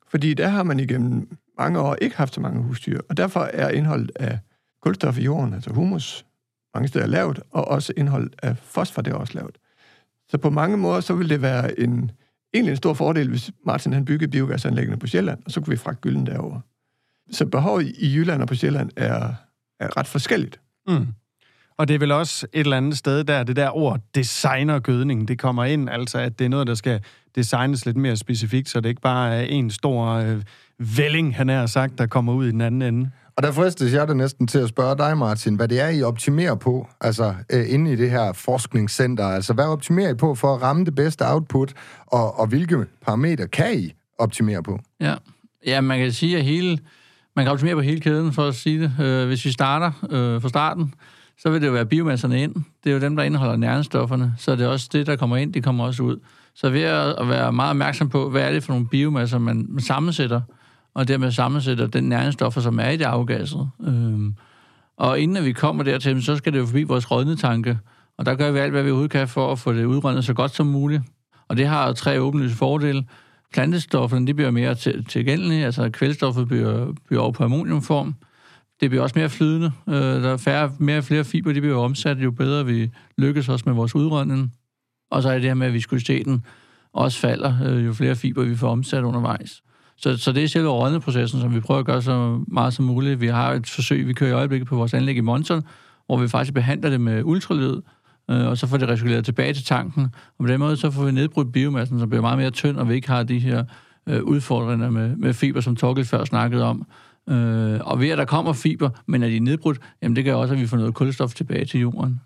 fordi 0.07 0.33
der 0.33 0.47
har 0.47 0.63
man 0.63 0.79
igennem 0.79 1.37
mange 1.57 1.79
år 1.79 1.97
ikke 2.01 2.17
haft 2.17 2.33
så 2.33 2.41
mange 2.41 2.63
husdyr, 2.63 2.99
og 3.09 3.17
derfor 3.17 3.39
er 3.39 3.69
indholdet 3.69 4.11
af 4.15 4.39
kulstof 4.81 5.17
i 5.17 5.23
jorden, 5.23 5.53
altså 5.53 5.73
humus, 5.73 6.25
mange 6.73 6.87
steder 6.87 7.05
lavt, 7.05 7.39
og 7.51 7.67
også 7.67 7.93
indholdet 7.97 8.35
af 8.43 8.57
fosfor, 8.57 9.01
det 9.01 9.13
er 9.13 9.17
også 9.17 9.33
lavt. 9.33 9.57
Så 10.29 10.37
på 10.37 10.49
mange 10.49 10.77
måder, 10.77 10.99
så 10.99 11.13
vil 11.13 11.29
det 11.29 11.41
være 11.41 11.79
en, 11.79 12.11
egentlig 12.53 12.71
en 12.71 12.77
stor 12.77 12.93
fordel, 12.93 13.29
hvis 13.29 13.51
Martin 13.65 13.93
han 13.93 14.05
byggede 14.05 14.31
biogasanlæggene 14.31 14.97
på 14.97 15.07
Sjælland, 15.07 15.39
og 15.45 15.51
så 15.51 15.61
kunne 15.61 15.71
vi 15.71 15.77
fragte 15.77 16.01
gylden 16.01 16.25
derover. 16.25 16.59
Så 17.31 17.45
behovet 17.45 17.87
i 17.87 18.15
Jylland 18.15 18.41
og 18.41 18.47
på 18.47 18.55
Sjælland 18.55 18.89
er, 18.95 19.33
er 19.79 19.97
ret 19.97 20.07
forskelligt. 20.07 20.59
Mm. 20.87 21.07
Og 21.77 21.87
det 21.87 21.93
er 21.93 21.99
vel 21.99 22.11
også 22.11 22.47
et 22.53 22.59
eller 22.59 22.77
andet 22.77 22.97
sted, 22.97 23.23
der 23.23 23.43
det 23.43 23.55
der 23.55 23.77
ord 23.77 23.99
designergødning, 24.15 25.27
det 25.27 25.39
kommer 25.39 25.65
ind, 25.65 25.89
altså 25.89 26.17
at 26.17 26.39
det 26.39 26.45
er 26.45 26.49
noget, 26.49 26.67
der 26.67 26.75
skal 26.75 27.03
designes 27.35 27.85
lidt 27.85 27.97
mere 27.97 28.17
specifikt, 28.17 28.69
så 28.69 28.81
det 28.81 28.89
ikke 28.89 29.01
bare 29.01 29.35
er 29.35 29.41
en 29.41 29.69
stor 29.69 30.05
øh, 30.05 30.43
vælling, 30.97 31.35
han 31.35 31.49
har 31.49 31.65
sagt, 31.65 31.97
der 31.97 32.07
kommer 32.07 32.33
ud 32.33 32.47
i 32.47 32.51
den 32.51 32.61
anden 32.61 32.81
ende. 32.81 33.11
Og 33.41 33.47
der 33.47 33.53
fristes 33.53 33.93
jeg 33.93 34.07
da 34.07 34.13
næsten 34.13 34.47
til 34.47 34.59
at 34.59 34.69
spørge 34.69 34.97
dig, 34.97 35.17
Martin, 35.17 35.55
hvad 35.55 35.67
det 35.67 35.79
er, 35.79 35.89
I 35.89 36.03
optimerer 36.03 36.55
på, 36.55 36.87
altså 37.01 37.33
øh, 37.53 37.73
inde 37.73 37.93
i 37.93 37.95
det 37.95 38.11
her 38.11 38.33
forskningscenter. 38.33 39.25
Altså, 39.25 39.53
hvad 39.53 39.65
optimerer 39.65 40.09
I 40.09 40.13
på 40.13 40.35
for 40.35 40.55
at 40.55 40.61
ramme 40.61 40.85
det 40.85 40.95
bedste 40.95 41.27
output, 41.27 41.73
og, 42.07 42.39
og 42.39 42.47
hvilke 42.47 42.85
parametre 43.05 43.47
kan 43.47 43.79
I 43.79 43.93
optimere 44.17 44.63
på? 44.63 44.79
Ja. 44.99 45.15
ja, 45.65 45.81
man 45.81 45.99
kan 45.99 46.11
sige, 46.11 46.37
at 46.37 46.43
hele, 46.43 46.79
man 47.35 47.45
kan 47.45 47.51
optimere 47.51 47.75
på 47.75 47.81
hele 47.81 48.01
kæden, 48.01 48.33
for 48.33 48.47
at 48.47 48.55
sige 48.55 48.81
det. 48.81 49.05
Øh, 49.05 49.27
hvis 49.27 49.45
vi 49.45 49.51
starter 49.51 49.91
øh, 50.09 50.41
fra 50.41 50.49
starten, 50.49 50.93
så 51.37 51.49
vil 51.49 51.61
det 51.61 51.67
jo 51.67 51.73
være 51.73 51.85
biomasserne 51.85 52.43
ind. 52.43 52.55
Det 52.83 52.89
er 52.89 52.93
jo 52.93 52.99
dem, 52.99 53.15
der 53.15 53.23
indeholder 53.23 53.55
næringsstofferne, 53.55 54.33
så 54.37 54.55
det 54.55 54.65
er 54.65 54.69
også 54.69 54.89
det, 54.93 55.07
der 55.07 55.15
kommer 55.15 55.37
ind, 55.37 55.53
det 55.53 55.63
kommer 55.63 55.85
også 55.85 56.03
ud. 56.03 56.19
Så 56.55 56.69
ved 56.69 56.81
at 56.81 57.29
være 57.29 57.53
meget 57.53 57.69
opmærksom 57.69 58.09
på, 58.09 58.29
hvad 58.29 58.41
er 58.41 58.51
det 58.51 58.63
for 58.63 58.73
nogle 58.73 58.87
biomasser, 58.87 59.37
man 59.37 59.65
man 59.69 59.81
sammensætter, 59.81 60.41
og 60.93 61.07
dermed 61.07 61.31
sammensætter 61.31 61.87
den 61.87 62.03
næringsstoffer, 62.03 62.61
som 62.61 62.79
er 62.79 62.89
i 62.89 62.97
det 62.97 63.05
afgasset. 63.05 63.69
Øhm, 63.83 64.35
og 64.97 65.19
inden 65.19 65.37
at 65.37 65.45
vi 65.45 65.51
kommer 65.51 65.83
dertil, 65.83 66.23
så 66.23 66.35
skal 66.35 66.53
det 66.53 66.59
jo 66.59 66.65
forbi 66.65 66.83
vores 66.83 67.11
rådnetanke, 67.11 67.79
og 68.17 68.25
der 68.25 68.35
gør 68.35 68.51
vi 68.51 68.59
alt, 68.59 68.71
hvad 68.71 68.83
vi 68.83 68.89
overhovedet 68.89 69.11
kan 69.11 69.27
for 69.27 69.51
at 69.51 69.59
få 69.59 69.73
det 69.73 69.85
udrødnet 69.85 70.25
så 70.25 70.33
godt 70.33 70.51
som 70.51 70.67
muligt. 70.67 71.01
Og 71.47 71.57
det 71.57 71.67
har 71.67 71.93
tre 71.93 72.21
åbenlyse 72.21 72.55
fordele. 72.55 73.05
Plantestofferne, 73.53 74.27
de 74.27 74.33
bliver 74.33 74.51
mere 74.51 74.75
til, 74.75 75.05
tilgængelige, 75.05 75.65
altså 75.65 75.89
kvælstoffet 75.89 76.47
bliver, 76.47 76.93
bliver 77.07 77.21
over 77.21 77.31
på 77.31 77.43
ammoniumform. 77.43 78.15
Det 78.81 78.89
bliver 78.89 79.03
også 79.03 79.19
mere 79.19 79.29
flydende. 79.29 79.71
Øh, 79.87 79.95
der 79.95 80.29
er 80.29 80.37
færre, 80.37 80.71
mere 80.79 81.01
flere 81.01 81.23
fiber, 81.23 81.53
de 81.53 81.61
bliver 81.61 81.77
omsat, 81.77 82.17
jo 82.17 82.31
bedre 82.31 82.65
vi 82.65 82.91
lykkes 83.17 83.49
også 83.49 83.63
med 83.67 83.73
vores 83.73 83.95
udrødning. 83.95 84.53
Og 85.11 85.21
så 85.21 85.29
er 85.29 85.33
det 85.33 85.43
her 85.43 85.53
med, 85.53 85.67
at 85.67 85.73
viskositeten 85.73 86.45
også 86.93 87.19
falder, 87.19 87.55
øh, 87.65 87.85
jo 87.85 87.93
flere 87.93 88.15
fiber 88.15 88.43
vi 88.43 88.55
får 88.55 88.69
omsat 88.69 89.03
undervejs. 89.03 89.61
Så, 90.03 90.17
så 90.17 90.31
det 90.31 90.43
er 90.43 90.47
selve 90.47 90.69
rådneprocessen, 90.69 91.41
som 91.41 91.55
vi 91.55 91.59
prøver 91.59 91.79
at 91.79 91.85
gøre 91.85 92.01
så 92.01 92.43
meget 92.47 92.73
som 92.73 92.85
muligt. 92.85 93.21
Vi 93.21 93.27
har 93.27 93.53
et 93.53 93.69
forsøg, 93.69 94.07
vi 94.07 94.13
kører 94.13 94.29
i 94.29 94.33
øjeblikket 94.33 94.67
på 94.67 94.75
vores 94.75 94.93
anlæg 94.93 95.17
i 95.17 95.21
Monson, 95.21 95.63
hvor 96.05 96.17
vi 96.17 96.27
faktisk 96.27 96.53
behandler 96.53 96.89
det 96.89 97.01
med 97.01 97.23
ultralyd, 97.23 97.81
øh, 98.31 98.47
og 98.47 98.57
så 98.57 98.67
får 98.67 98.77
det 98.77 98.89
recirkuleret 98.89 99.25
tilbage 99.25 99.53
til 99.53 99.65
tanken. 99.65 100.03
Og 100.39 100.45
på 100.45 100.47
den 100.47 100.59
måde, 100.59 100.77
så 100.77 100.91
får 100.91 101.03
vi 101.03 101.11
nedbrudt 101.11 101.51
biomassen, 101.51 101.99
som 101.99 102.09
bliver 102.09 102.21
meget 102.21 102.37
mere 102.37 102.51
tynd, 102.51 102.77
og 102.77 102.89
vi 102.89 102.93
ikke 102.93 103.09
har 103.09 103.23
de 103.23 103.39
her 103.39 103.63
øh, 104.07 104.23
udfordringer 104.23 104.89
med, 104.89 105.15
med 105.15 105.33
fiber, 105.33 105.61
som 105.61 105.75
Torkel 105.75 106.05
før 106.05 106.25
snakkede 106.25 106.63
om. 106.63 106.85
Øh, 107.29 107.79
og 107.81 107.99
ved 107.99 108.09
at 108.09 108.17
der 108.17 108.25
kommer 108.25 108.53
fiber, 108.53 108.89
men 109.05 109.23
er 109.23 109.27
de 109.27 109.39
nedbrudt, 109.39 109.79
jamen 110.01 110.15
det 110.15 110.25
gør 110.25 110.33
også, 110.33 110.53
at 110.53 110.59
vi 110.59 110.67
får 110.67 110.77
noget 110.77 110.93
kulstof 110.93 111.33
tilbage 111.33 111.65
til 111.65 111.79
jorden. 111.79 112.21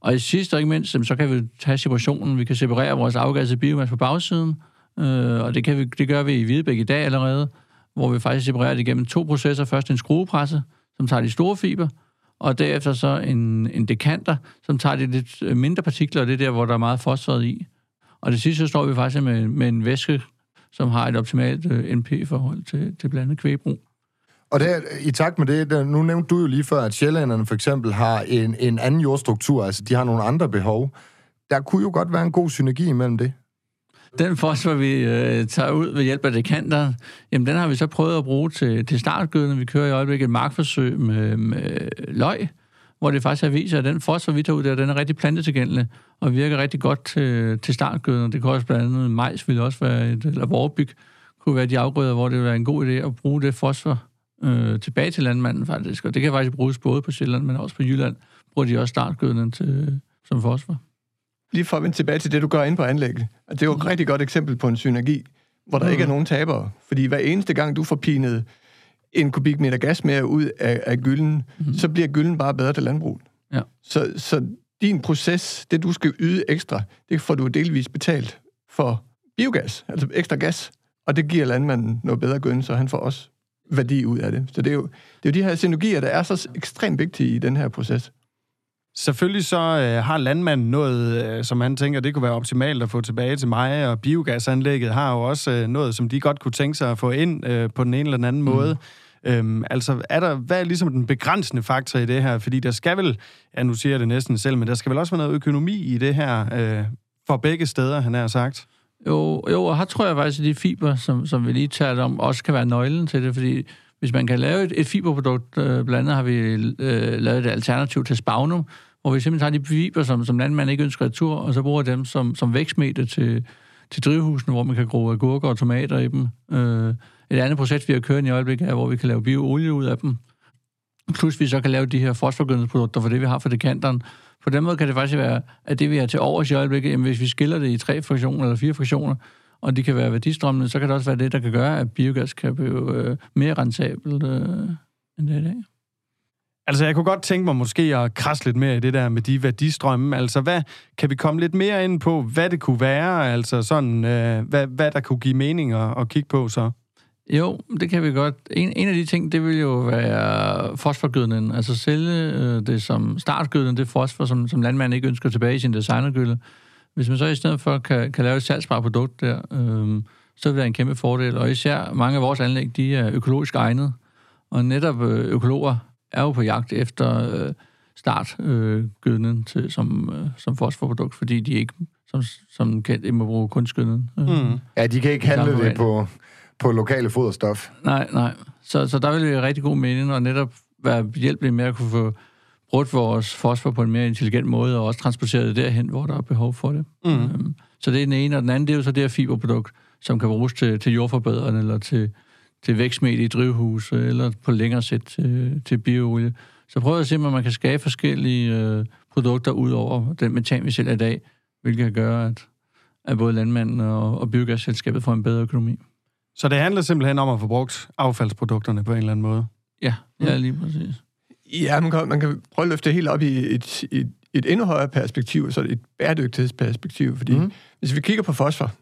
Og 0.00 0.14
i 0.14 0.18
sidste 0.18 0.54
og 0.54 0.60
ikke 0.60 0.68
mindst, 0.68 0.94
jamen, 0.94 1.04
så 1.04 1.16
kan 1.16 1.30
vi 1.30 1.42
tage 1.58 1.78
separationen. 1.78 2.38
Vi 2.38 2.44
kan 2.44 2.56
separere 2.56 2.96
vores 2.96 3.16
afgassede 3.16 3.60
biomasse 3.60 3.90
på 3.90 3.96
bagsiden, 3.96 4.56
øh, 4.98 5.40
og 5.40 5.54
det, 5.54 5.64
kan 5.64 5.78
vi, 5.78 5.84
det 5.84 6.08
gør 6.08 6.22
vi 6.22 6.34
i 6.34 6.42
Hvidebæk 6.42 6.78
i 6.78 6.84
dag 6.84 7.04
allerede, 7.04 7.50
hvor 7.94 8.08
vi 8.12 8.20
faktisk 8.20 8.46
separerer 8.46 8.74
det 8.74 8.80
igennem 8.80 9.06
to 9.06 9.22
processer. 9.22 9.64
Først 9.64 9.90
en 9.90 9.96
skruepresse, 9.96 10.62
som 10.96 11.06
tager 11.06 11.22
de 11.22 11.30
store 11.30 11.56
fiber, 11.56 11.88
og 12.40 12.58
derefter 12.58 12.92
så 12.92 13.18
en, 13.18 13.70
en 13.70 13.86
dekanter, 13.86 14.36
som 14.62 14.78
tager 14.78 14.96
de 14.96 15.06
lidt 15.06 15.42
øh, 15.42 15.56
mindre 15.56 15.82
partikler, 15.82 16.20
og 16.20 16.26
det 16.26 16.32
er 16.32 16.38
der, 16.38 16.50
hvor 16.50 16.64
der 16.64 16.74
er 16.74 16.78
meget 16.78 17.00
fosfor 17.00 17.38
i. 17.38 17.66
Og 18.20 18.32
det 18.32 18.42
sidste, 18.42 18.58
så 18.58 18.66
står 18.66 18.86
vi 18.86 18.94
faktisk 18.94 19.22
med, 19.22 19.48
med 19.48 19.68
en 19.68 19.84
væske, 19.84 20.22
som 20.72 20.90
har 20.90 21.08
et 21.08 21.16
optimalt 21.16 21.72
øh, 21.72 21.96
NP-forhold 21.96 22.64
til, 22.64 22.96
til 22.96 23.08
blandt 23.08 23.24
andet 23.24 23.38
kvægbrug. 23.38 23.78
Og 24.50 24.60
der, 24.60 24.80
i 25.00 25.10
takt 25.10 25.38
med 25.38 25.46
det, 25.46 25.70
der, 25.70 25.84
nu 25.84 26.02
nævnte 26.02 26.26
du 26.26 26.40
jo 26.40 26.46
lige 26.46 26.64
før, 26.64 26.80
at 26.80 26.94
sjællænderne 26.94 27.46
for 27.46 27.54
eksempel 27.54 27.92
har 27.92 28.20
en, 28.20 28.56
en 28.58 28.78
anden 28.78 29.00
jordstruktur, 29.00 29.64
altså 29.64 29.82
de 29.84 29.94
har 29.94 30.04
nogle 30.04 30.22
andre 30.22 30.48
behov. 30.48 30.94
Der 31.50 31.60
kunne 31.60 31.82
jo 31.82 31.90
godt 31.94 32.12
være 32.12 32.22
en 32.22 32.32
god 32.32 32.50
synergi 32.50 32.88
imellem 32.88 33.18
det. 33.18 33.32
Den 34.18 34.36
fosfor, 34.36 34.74
vi 34.74 34.92
øh, 34.92 35.46
tager 35.46 35.70
ud 35.70 35.94
ved 35.94 36.02
hjælp 36.02 36.24
af 36.24 36.32
dekanter, 36.32 36.92
jamen 37.32 37.46
den 37.46 37.56
har 37.56 37.68
vi 37.68 37.74
så 37.74 37.86
prøvet 37.86 38.18
at 38.18 38.24
bruge 38.24 38.50
til, 38.50 38.86
til 38.86 39.00
startgødning. 39.00 39.60
Vi 39.60 39.64
kører 39.64 39.86
i 39.86 39.90
øjeblikket 39.90 40.24
et 40.24 40.30
markforsøg 40.30 41.00
med, 41.00 41.36
med 41.36 41.80
øh, 41.80 41.88
løg, 42.08 42.48
hvor 42.98 43.10
det 43.10 43.22
faktisk 43.22 43.42
har 43.42 43.50
vist, 43.50 43.74
at 43.74 43.84
den 43.84 44.00
fosfor, 44.00 44.32
vi 44.32 44.42
tager 44.42 44.56
ud 44.56 44.62
der, 44.62 44.74
den 44.74 44.90
er 44.90 44.96
rigtig 44.96 45.16
plantetilgængelig 45.16 45.86
og 46.20 46.32
virker 46.32 46.58
rigtig 46.58 46.80
godt 46.80 47.04
til, 47.04 47.58
til 47.58 47.74
startgødning. 47.74 48.32
Det 48.32 48.42
kan 48.42 48.50
også 48.50 48.66
blandt 48.66 48.84
andet 48.84 49.10
majs, 49.10 49.48
ville 49.48 49.62
også 49.62 49.78
være 49.80 50.10
et, 50.10 50.24
eller 50.24 50.46
vorbyg, 50.46 50.88
kunne 51.40 51.56
være 51.56 51.66
de 51.66 51.78
afgrøder, 51.78 52.14
hvor 52.14 52.28
det 52.28 52.38
vil 52.38 52.44
være 52.44 52.56
en 52.56 52.64
god 52.64 52.86
idé 52.86 52.90
at 52.90 53.16
bruge 53.16 53.42
det 53.42 53.54
fosfor 53.54 54.02
øh, 54.44 54.80
tilbage 54.80 55.10
til 55.10 55.24
landmanden 55.24 55.66
faktisk. 55.66 56.04
Og 56.04 56.14
det 56.14 56.22
kan 56.22 56.32
faktisk 56.32 56.56
bruges 56.56 56.78
både 56.78 57.02
på 57.02 57.10
Sjælland, 57.10 57.44
men 57.44 57.56
også 57.56 57.76
på 57.76 57.82
Jylland, 57.82 58.16
bruger 58.54 58.66
de 58.68 58.78
også 58.78 58.90
startgødning 58.90 59.54
til, 59.54 60.00
som 60.24 60.42
fosfor. 60.42 60.80
Lige 61.52 61.64
for 61.64 61.76
at 61.76 61.82
vende 61.82 61.96
tilbage 61.96 62.18
til 62.18 62.32
det, 62.32 62.42
du 62.42 62.48
gør 62.48 62.64
inde 62.64 62.76
på 62.76 62.82
anlægget. 62.84 63.26
Det 63.50 63.62
er 63.62 63.66
jo 63.66 63.76
et 63.76 63.86
rigtig 63.86 64.06
godt 64.06 64.22
eksempel 64.22 64.56
på 64.56 64.68
en 64.68 64.76
synergi, 64.76 65.24
hvor 65.66 65.78
der 65.78 65.86
mm. 65.86 65.92
ikke 65.92 66.04
er 66.04 66.08
nogen 66.08 66.24
tabere. 66.24 66.70
Fordi 66.88 67.06
hver 67.06 67.18
eneste 67.18 67.54
gang, 67.54 67.76
du 67.76 67.84
får 67.84 67.96
pinet 67.96 68.44
en 69.12 69.32
kubikmeter 69.32 69.78
gas 69.78 70.04
mere 70.04 70.26
ud 70.26 70.50
af, 70.60 70.80
af 70.86 70.98
gylden, 70.98 71.42
mm. 71.58 71.74
så 71.74 71.88
bliver 71.88 72.08
gylden 72.08 72.38
bare 72.38 72.54
bedre 72.54 72.72
til 72.72 72.82
landbruget. 72.82 73.22
Ja. 73.52 73.60
Så, 73.82 74.12
så 74.16 74.46
din 74.82 75.00
proces, 75.00 75.66
det 75.70 75.82
du 75.82 75.92
skal 75.92 76.12
yde 76.18 76.44
ekstra, 76.48 76.82
det 77.08 77.20
får 77.20 77.34
du 77.34 77.46
delvis 77.46 77.88
betalt 77.88 78.40
for 78.70 79.04
biogas, 79.36 79.84
altså 79.88 80.08
ekstra 80.14 80.36
gas, 80.36 80.70
og 81.06 81.16
det 81.16 81.28
giver 81.28 81.44
landmanden 81.46 82.00
noget 82.04 82.20
bedre 82.20 82.38
gøn, 82.38 82.62
så 82.62 82.74
han 82.74 82.88
får 82.88 82.98
også 82.98 83.28
værdi 83.70 84.04
ud 84.04 84.18
af 84.18 84.32
det. 84.32 84.46
Så 84.52 84.62
det 84.62 84.70
er 84.70 84.74
jo, 84.74 84.82
det 85.22 85.28
er 85.28 85.40
jo 85.40 85.44
de 85.44 85.48
her 85.48 85.54
synergier, 85.54 86.00
der 86.00 86.08
er 86.08 86.22
så 86.22 86.48
ekstremt 86.54 86.98
vigtige 86.98 87.34
i 87.34 87.38
den 87.38 87.56
her 87.56 87.68
proces. 87.68 88.12
Selvfølgelig 88.96 89.44
så 89.44 89.56
øh, 89.56 90.04
har 90.04 90.18
landmanden 90.18 90.70
noget, 90.70 91.24
øh, 91.24 91.44
som 91.44 91.60
han 91.60 91.76
tænker, 91.76 92.00
det 92.00 92.14
kunne 92.14 92.22
være 92.22 92.32
optimalt 92.32 92.82
at 92.82 92.90
få 92.90 93.00
tilbage 93.00 93.36
til 93.36 93.48
mig, 93.48 93.88
og 93.88 94.00
biogasanlægget 94.00 94.94
har 94.94 95.12
jo 95.12 95.20
også 95.20 95.50
øh, 95.50 95.68
noget, 95.68 95.94
som 95.94 96.08
de 96.08 96.20
godt 96.20 96.40
kunne 96.40 96.52
tænke 96.52 96.78
sig 96.78 96.90
at 96.90 96.98
få 96.98 97.10
ind 97.10 97.46
øh, 97.46 97.70
på 97.74 97.84
den 97.84 97.94
ene 97.94 98.00
eller 98.00 98.16
den 98.16 98.24
anden 98.24 98.42
mm. 98.42 98.48
måde. 98.48 98.76
Øhm, 99.24 99.64
altså, 99.70 100.02
er 100.10 100.20
der, 100.20 100.34
hvad 100.34 100.60
er 100.60 100.64
ligesom 100.64 100.92
den 100.92 101.06
begrænsende 101.06 101.62
faktor 101.62 101.98
i 101.98 102.06
det 102.06 102.22
her? 102.22 102.38
Fordi 102.38 102.60
der 102.60 102.70
skal 102.70 102.96
vel, 102.96 103.18
ja 103.56 103.62
nu 103.62 103.74
siger 103.74 103.92
jeg 103.92 104.00
det 104.00 104.08
næsten 104.08 104.38
selv, 104.38 104.58
men 104.58 104.68
der 104.68 104.74
skal 104.74 104.90
vel 104.90 104.98
også 104.98 105.16
være 105.16 105.26
noget 105.26 105.34
økonomi 105.34 105.74
i 105.74 105.98
det 105.98 106.14
her, 106.14 106.46
øh, 106.54 106.84
for 107.26 107.36
begge 107.36 107.66
steder, 107.66 108.00
han 108.00 108.14
har 108.14 108.26
sagt. 108.26 108.66
Jo, 109.06 109.42
jo, 109.50 109.64
og 109.64 109.78
her 109.78 109.84
tror 109.84 110.06
jeg 110.06 110.16
faktisk, 110.16 110.40
at 110.40 110.44
de 110.44 110.54
fiber, 110.54 110.94
som, 110.94 111.26
som 111.26 111.46
vi 111.46 111.52
lige 111.52 111.68
talte 111.68 112.00
om, 112.00 112.20
også 112.20 112.44
kan 112.44 112.54
være 112.54 112.66
nøglen 112.66 113.06
til 113.06 113.22
det, 113.22 113.34
fordi 113.34 113.66
hvis 114.00 114.12
man 114.12 114.26
kan 114.26 114.38
lave 114.38 114.64
et, 114.64 114.72
et 114.76 114.86
fiberprodukt, 114.86 115.58
øh, 115.58 115.84
blandt 115.84 116.08
andet 116.08 116.14
har 116.14 116.22
vi 116.22 116.36
øh, 116.78 117.20
lavet 117.20 117.46
et 117.46 117.50
alternativ 117.50 118.04
til 118.04 118.16
spagnum, 118.16 118.66
hvor 119.02 119.14
vi 119.14 119.20
simpelthen 119.20 119.52
tager 119.52 119.62
de 119.62 119.68
fiber, 119.68 120.02
som, 120.02 120.24
som 120.24 120.38
landmand 120.38 120.70
ikke 120.70 120.84
ønsker 120.84 121.04
retur, 121.04 121.34
og 121.34 121.54
så 121.54 121.62
bruger 121.62 121.82
dem 121.82 122.04
som, 122.04 122.34
som 122.34 122.54
vækstmedie 122.54 123.06
til, 123.06 123.46
til 123.90 124.02
drivhusene, 124.02 124.54
hvor 124.54 124.62
man 124.62 124.76
kan 124.76 124.86
gro 124.86 125.10
agurker 125.10 125.48
og 125.48 125.58
tomater 125.58 125.98
i 125.98 126.08
dem. 126.08 126.28
Øh, 126.52 126.94
et 127.30 127.38
andet 127.38 127.58
projekt, 127.58 127.88
vi 127.88 127.92
har 127.92 128.00
kørt 128.00 128.24
i 128.24 128.30
øjeblikket, 128.30 128.68
er, 128.68 128.74
hvor 128.74 128.86
vi 128.86 128.96
kan 128.96 129.08
lave 129.08 129.22
bioolie 129.22 129.72
ud 129.72 129.84
af 129.84 129.98
dem. 129.98 130.16
Plus 131.14 131.40
vi 131.40 131.46
så 131.46 131.60
kan 131.60 131.70
lave 131.70 131.86
de 131.86 131.98
her 131.98 132.12
fosforgødningsprodukter 132.12 133.00
for 133.00 133.08
det, 133.08 133.20
vi 133.20 133.26
har 133.26 133.38
for 133.38 133.48
dekanteren. 133.48 134.02
På 134.44 134.50
den 134.50 134.64
måde 134.64 134.76
kan 134.76 134.86
det 134.86 134.94
faktisk 134.94 135.18
være, 135.18 135.42
at 135.64 135.78
det, 135.78 135.90
vi 135.90 135.96
har 135.96 136.06
til 136.06 136.20
overs 136.20 136.50
i 136.50 136.54
øjeblikket, 136.54 136.90
jamen, 136.90 137.06
hvis 137.06 137.20
vi 137.20 137.26
skiller 137.26 137.58
det 137.58 137.68
i 137.68 137.78
tre 137.78 138.02
fraktioner 138.02 138.44
eller 138.44 138.56
fire 138.56 138.74
fraktioner, 138.74 139.14
og 139.60 139.76
de 139.76 139.82
kan 139.82 139.96
være 139.96 140.12
værdistrømmende, 140.12 140.68
så 140.68 140.78
kan 140.78 140.88
det 140.88 140.94
også 140.94 141.10
være 141.10 141.18
det, 141.18 141.32
der 141.32 141.38
kan 141.38 141.52
gøre, 141.52 141.80
at 141.80 141.92
biogas 141.92 142.32
kan 142.32 142.56
blive 142.56 142.94
øh, 142.94 143.16
mere 143.34 143.54
rentabelt 143.54 144.22
øh, 144.22 144.68
end 145.18 145.28
det 145.28 145.36
er 145.36 145.40
i 145.40 145.44
dag. 145.44 145.62
Altså, 146.66 146.84
jeg 146.84 146.94
kunne 146.94 147.04
godt 147.04 147.22
tænke 147.22 147.44
mig 147.44 147.56
måske 147.56 147.96
at 147.96 148.14
krasse 148.14 148.44
lidt 148.44 148.56
mere 148.56 148.76
i 148.76 148.80
det 148.80 148.94
der 148.94 149.08
med 149.08 149.22
de 149.22 149.42
værdistrømme. 149.42 150.16
Altså, 150.16 150.40
hvad, 150.40 150.62
kan 150.98 151.10
vi 151.10 151.14
komme 151.14 151.40
lidt 151.40 151.54
mere 151.54 151.84
ind 151.84 152.00
på, 152.00 152.22
hvad 152.22 152.50
det 152.50 152.60
kunne 152.60 152.80
være? 152.80 153.32
Altså, 153.32 153.62
sådan, 153.62 154.04
øh, 154.04 154.48
hvad, 154.48 154.66
hvad 154.66 154.90
der 154.90 155.00
kunne 155.00 155.18
give 155.18 155.34
mening 155.34 155.72
at, 155.72 155.94
at 155.96 156.08
kigge 156.08 156.28
på 156.28 156.48
så? 156.48 156.70
Jo, 157.32 157.58
det 157.80 157.90
kan 157.90 158.02
vi 158.02 158.12
godt. 158.12 158.34
En, 158.50 158.72
en 158.76 158.88
af 158.88 158.94
de 158.94 159.04
ting, 159.04 159.32
det 159.32 159.44
vil 159.44 159.58
jo 159.58 159.78
være 159.78 160.76
fosforgødningen. 160.76 161.52
Altså 161.52 161.76
sælge 161.76 162.32
øh, 162.32 162.66
det 162.66 162.82
som 162.82 163.18
startgødning, 163.18 163.76
det 163.76 163.88
fosfor, 163.88 164.24
som, 164.24 164.48
som 164.48 164.62
landmanden 164.62 164.96
ikke 164.96 165.08
ønsker 165.08 165.28
tilbage 165.28 165.54
i 165.54 165.58
sin 165.58 165.72
designergødning. 165.72 166.42
Hvis 166.94 167.08
man 167.08 167.18
så 167.18 167.26
i 167.26 167.34
stedet 167.34 167.60
for 167.60 167.78
kan, 167.78 168.12
kan 168.12 168.24
lave 168.24 168.36
et 168.36 168.42
salgsbart 168.42 168.82
produkt 168.82 169.20
der, 169.20 169.36
øh, 169.52 170.02
så 170.36 170.48
vil 170.48 170.52
det 170.52 170.56
være 170.56 170.66
en 170.66 170.72
kæmpe 170.72 170.94
fordel. 170.94 171.38
Og 171.38 171.50
især 171.50 171.92
mange 171.92 172.16
af 172.16 172.22
vores 172.22 172.40
anlæg, 172.40 172.76
de 172.76 172.96
er 172.96 173.10
økologisk 173.12 173.54
egnet. 173.54 173.92
Og 174.50 174.64
netop 174.64 175.02
øh, 175.02 175.24
økologer 175.24 175.76
er 176.12 176.22
jo 176.22 176.32
på 176.32 176.42
jagt 176.42 176.72
efter 176.72 177.34
øh, 177.34 177.52
startgødning 177.96 179.38
øh, 179.38 179.44
til, 179.44 179.72
som, 179.72 180.12
øh, 180.14 180.28
som 180.36 180.56
fosforprodukt, 180.56 181.14
fordi 181.14 181.40
de 181.40 181.52
ikke 181.52 181.74
som, 182.06 182.22
som 182.50 182.82
kendt 182.82 183.04
ikke 183.04 183.16
må 183.16 183.24
bruge 183.24 183.48
kunstgødning. 183.48 184.10
Øh, 184.18 184.28
mm. 184.28 184.58
Ja, 184.76 184.86
de 184.86 185.00
kan 185.00 185.12
ikke 185.12 185.26
handle 185.26 185.64
det 185.64 185.76
på, 185.76 186.06
på 186.58 186.72
lokale 186.72 187.10
foderstof. 187.10 187.70
Nej, 187.84 188.08
nej. 188.12 188.34
Så, 188.62 188.88
så 188.88 188.98
der 188.98 189.12
vil 189.12 189.20
det 189.20 189.30
være 189.30 189.42
rigtig 189.42 189.64
god 189.64 189.76
mening, 189.76 190.12
og 190.12 190.22
netop 190.22 190.52
være 190.84 191.06
hjælpelig 191.16 191.54
med 191.54 191.64
at 191.64 191.74
kunne 191.74 191.90
få 191.90 192.14
brugt 192.70 192.92
vores 192.92 193.34
fosfor 193.34 193.70
på 193.70 193.82
en 193.82 193.90
mere 193.90 194.06
intelligent 194.06 194.46
måde, 194.46 194.78
og 194.78 194.84
også 194.84 195.00
transporteret 195.00 195.46
det 195.46 195.56
derhen, 195.56 195.88
hvor 195.88 196.06
der 196.06 196.16
er 196.16 196.20
behov 196.20 196.54
for 196.54 196.72
det. 196.72 196.84
Mm. 197.04 197.10
Øhm, 197.10 197.54
så 197.80 197.90
det 197.90 198.02
er 198.02 198.06
den 198.06 198.12
ene, 198.12 198.36
og 198.36 198.42
den 198.42 198.50
anden, 198.50 198.66
det 198.66 198.72
er 198.72 198.76
jo 198.76 198.82
så 198.82 198.92
det 198.92 199.02
her 199.02 199.08
fiberprodukt, 199.08 199.72
som 200.00 200.18
kan 200.18 200.28
bruges 200.28 200.52
til, 200.52 200.78
til 200.78 200.92
jordforbedrende, 200.92 201.60
eller 201.60 201.78
til, 201.78 202.10
til 202.62 202.78
vækstmedie 202.78 203.24
i 203.24 203.28
drivhus, 203.28 203.92
eller 203.92 204.30
på 204.44 204.50
længere 204.50 204.82
sæt 204.82 205.00
til, 205.00 205.62
til 205.64 205.78
bioolie. 205.78 206.34
Så 206.68 206.80
prøv 206.80 207.00
at 207.00 207.06
se, 207.06 207.16
om 207.16 207.20
man 207.20 207.42
kan 207.42 207.52
skabe 207.52 207.82
forskellige 207.82 208.56
øh, 208.56 208.84
produkter 209.12 209.50
ud 209.50 209.70
over 209.70 210.14
den 210.14 210.34
metan, 210.34 210.64
vi 210.64 210.70
sælger 210.70 210.92
i 210.92 210.96
dag, 210.96 211.20
hvilket 211.62 211.84
kan 211.84 211.92
gøre, 211.92 212.26
at, 212.26 212.46
at 213.04 213.18
både 213.18 213.32
landmanden 213.32 213.80
og, 213.80 214.20
og 214.20 214.30
biogasselskabet 214.30 215.02
får 215.02 215.12
en 215.12 215.22
bedre 215.22 215.42
økonomi. 215.42 215.76
Så 216.34 216.48
det 216.48 216.58
handler 216.58 216.80
simpelthen 216.80 217.18
om 217.18 217.28
at 217.28 217.40
få 217.40 217.46
brugt 217.46 217.88
affaldsprodukterne 217.98 218.84
på 218.84 218.92
en 218.92 218.98
eller 218.98 219.12
anden 219.12 219.22
måde? 219.22 219.46
Ja, 219.82 219.94
ja 220.20 220.36
lige 220.36 220.52
præcis. 220.52 221.04
Ja, 221.52 221.80
man 221.80 221.90
kan, 221.90 222.08
man 222.08 222.20
kan 222.20 222.42
prøve 222.54 222.64
at 222.64 222.68
løfte 222.68 222.88
det 222.88 222.94
helt 222.94 223.08
op 223.08 223.22
i 223.22 223.54
et, 223.54 223.84
et, 223.92 224.12
et 224.32 224.52
endnu 224.52 224.66
højere 224.66 224.88
perspektiv, 224.88 225.52
så 225.52 225.60
et 225.60 225.80
bæredygtighedsperspektiv, 225.98 227.16
fordi 227.16 227.38
mm. 227.38 227.52
hvis 227.78 227.94
vi 227.94 228.00
kigger 228.00 228.22
på 228.22 228.32
fosfor, 228.32 228.72